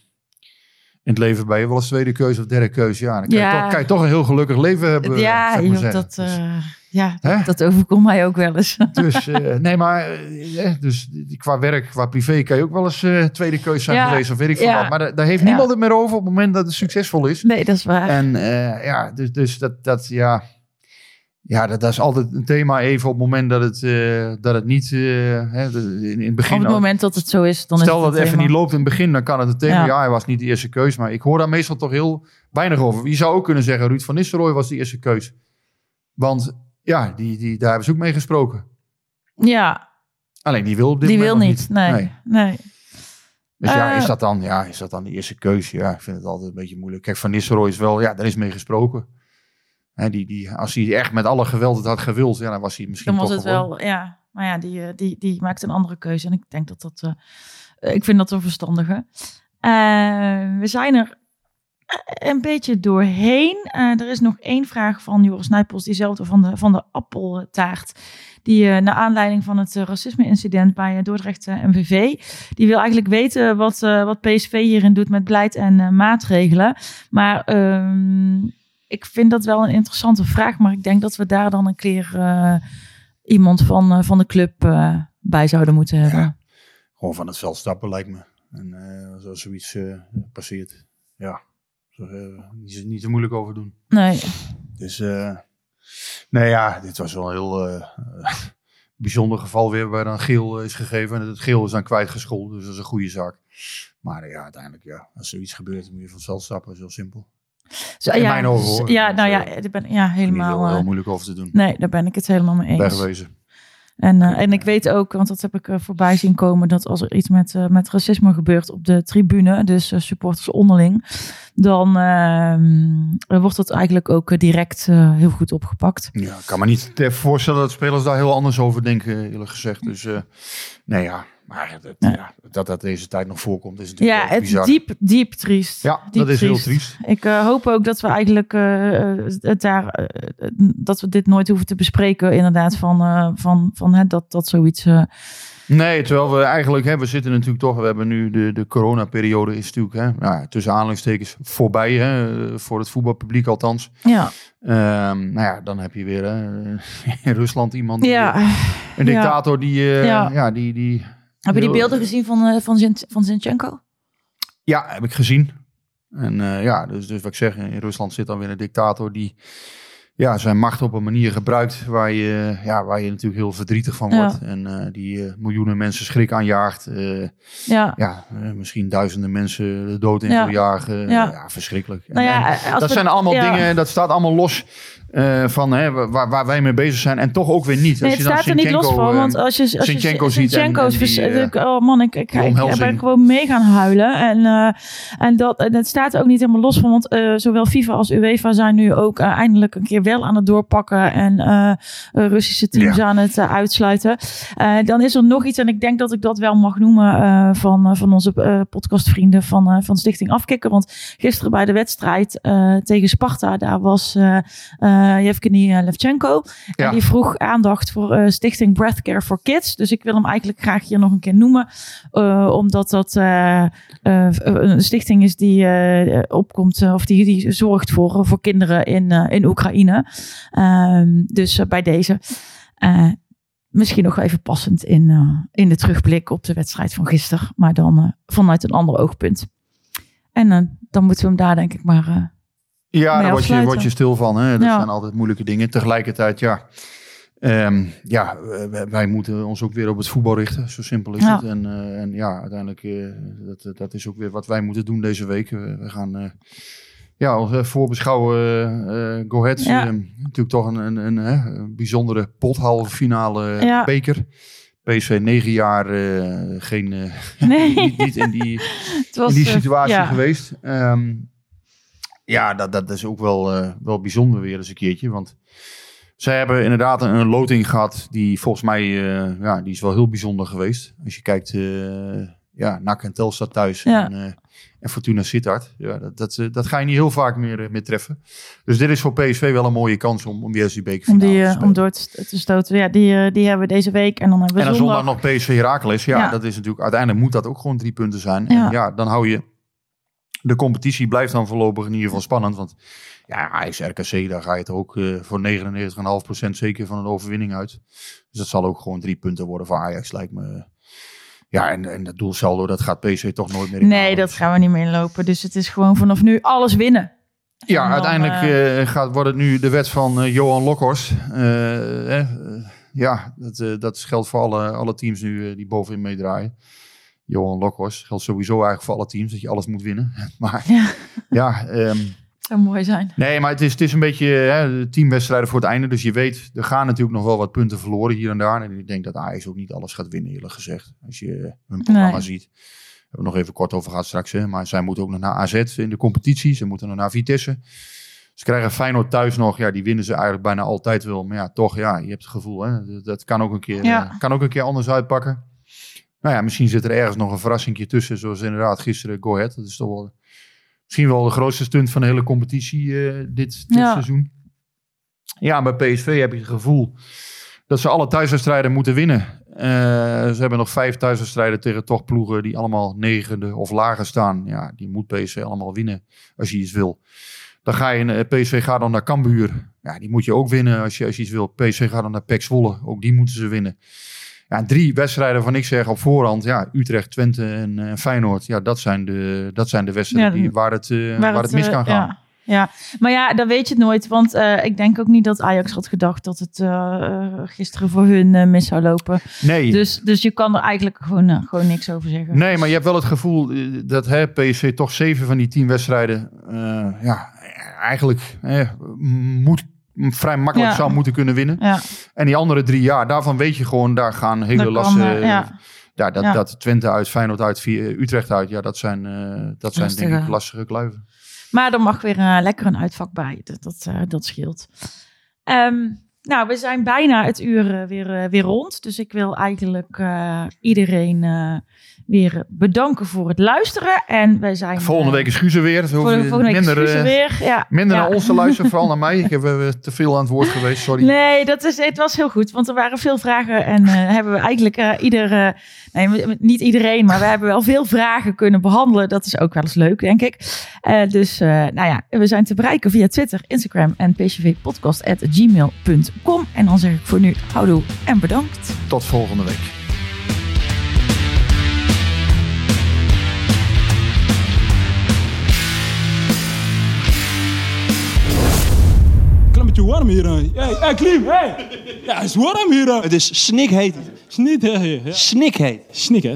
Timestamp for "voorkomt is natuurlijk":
133.40-134.20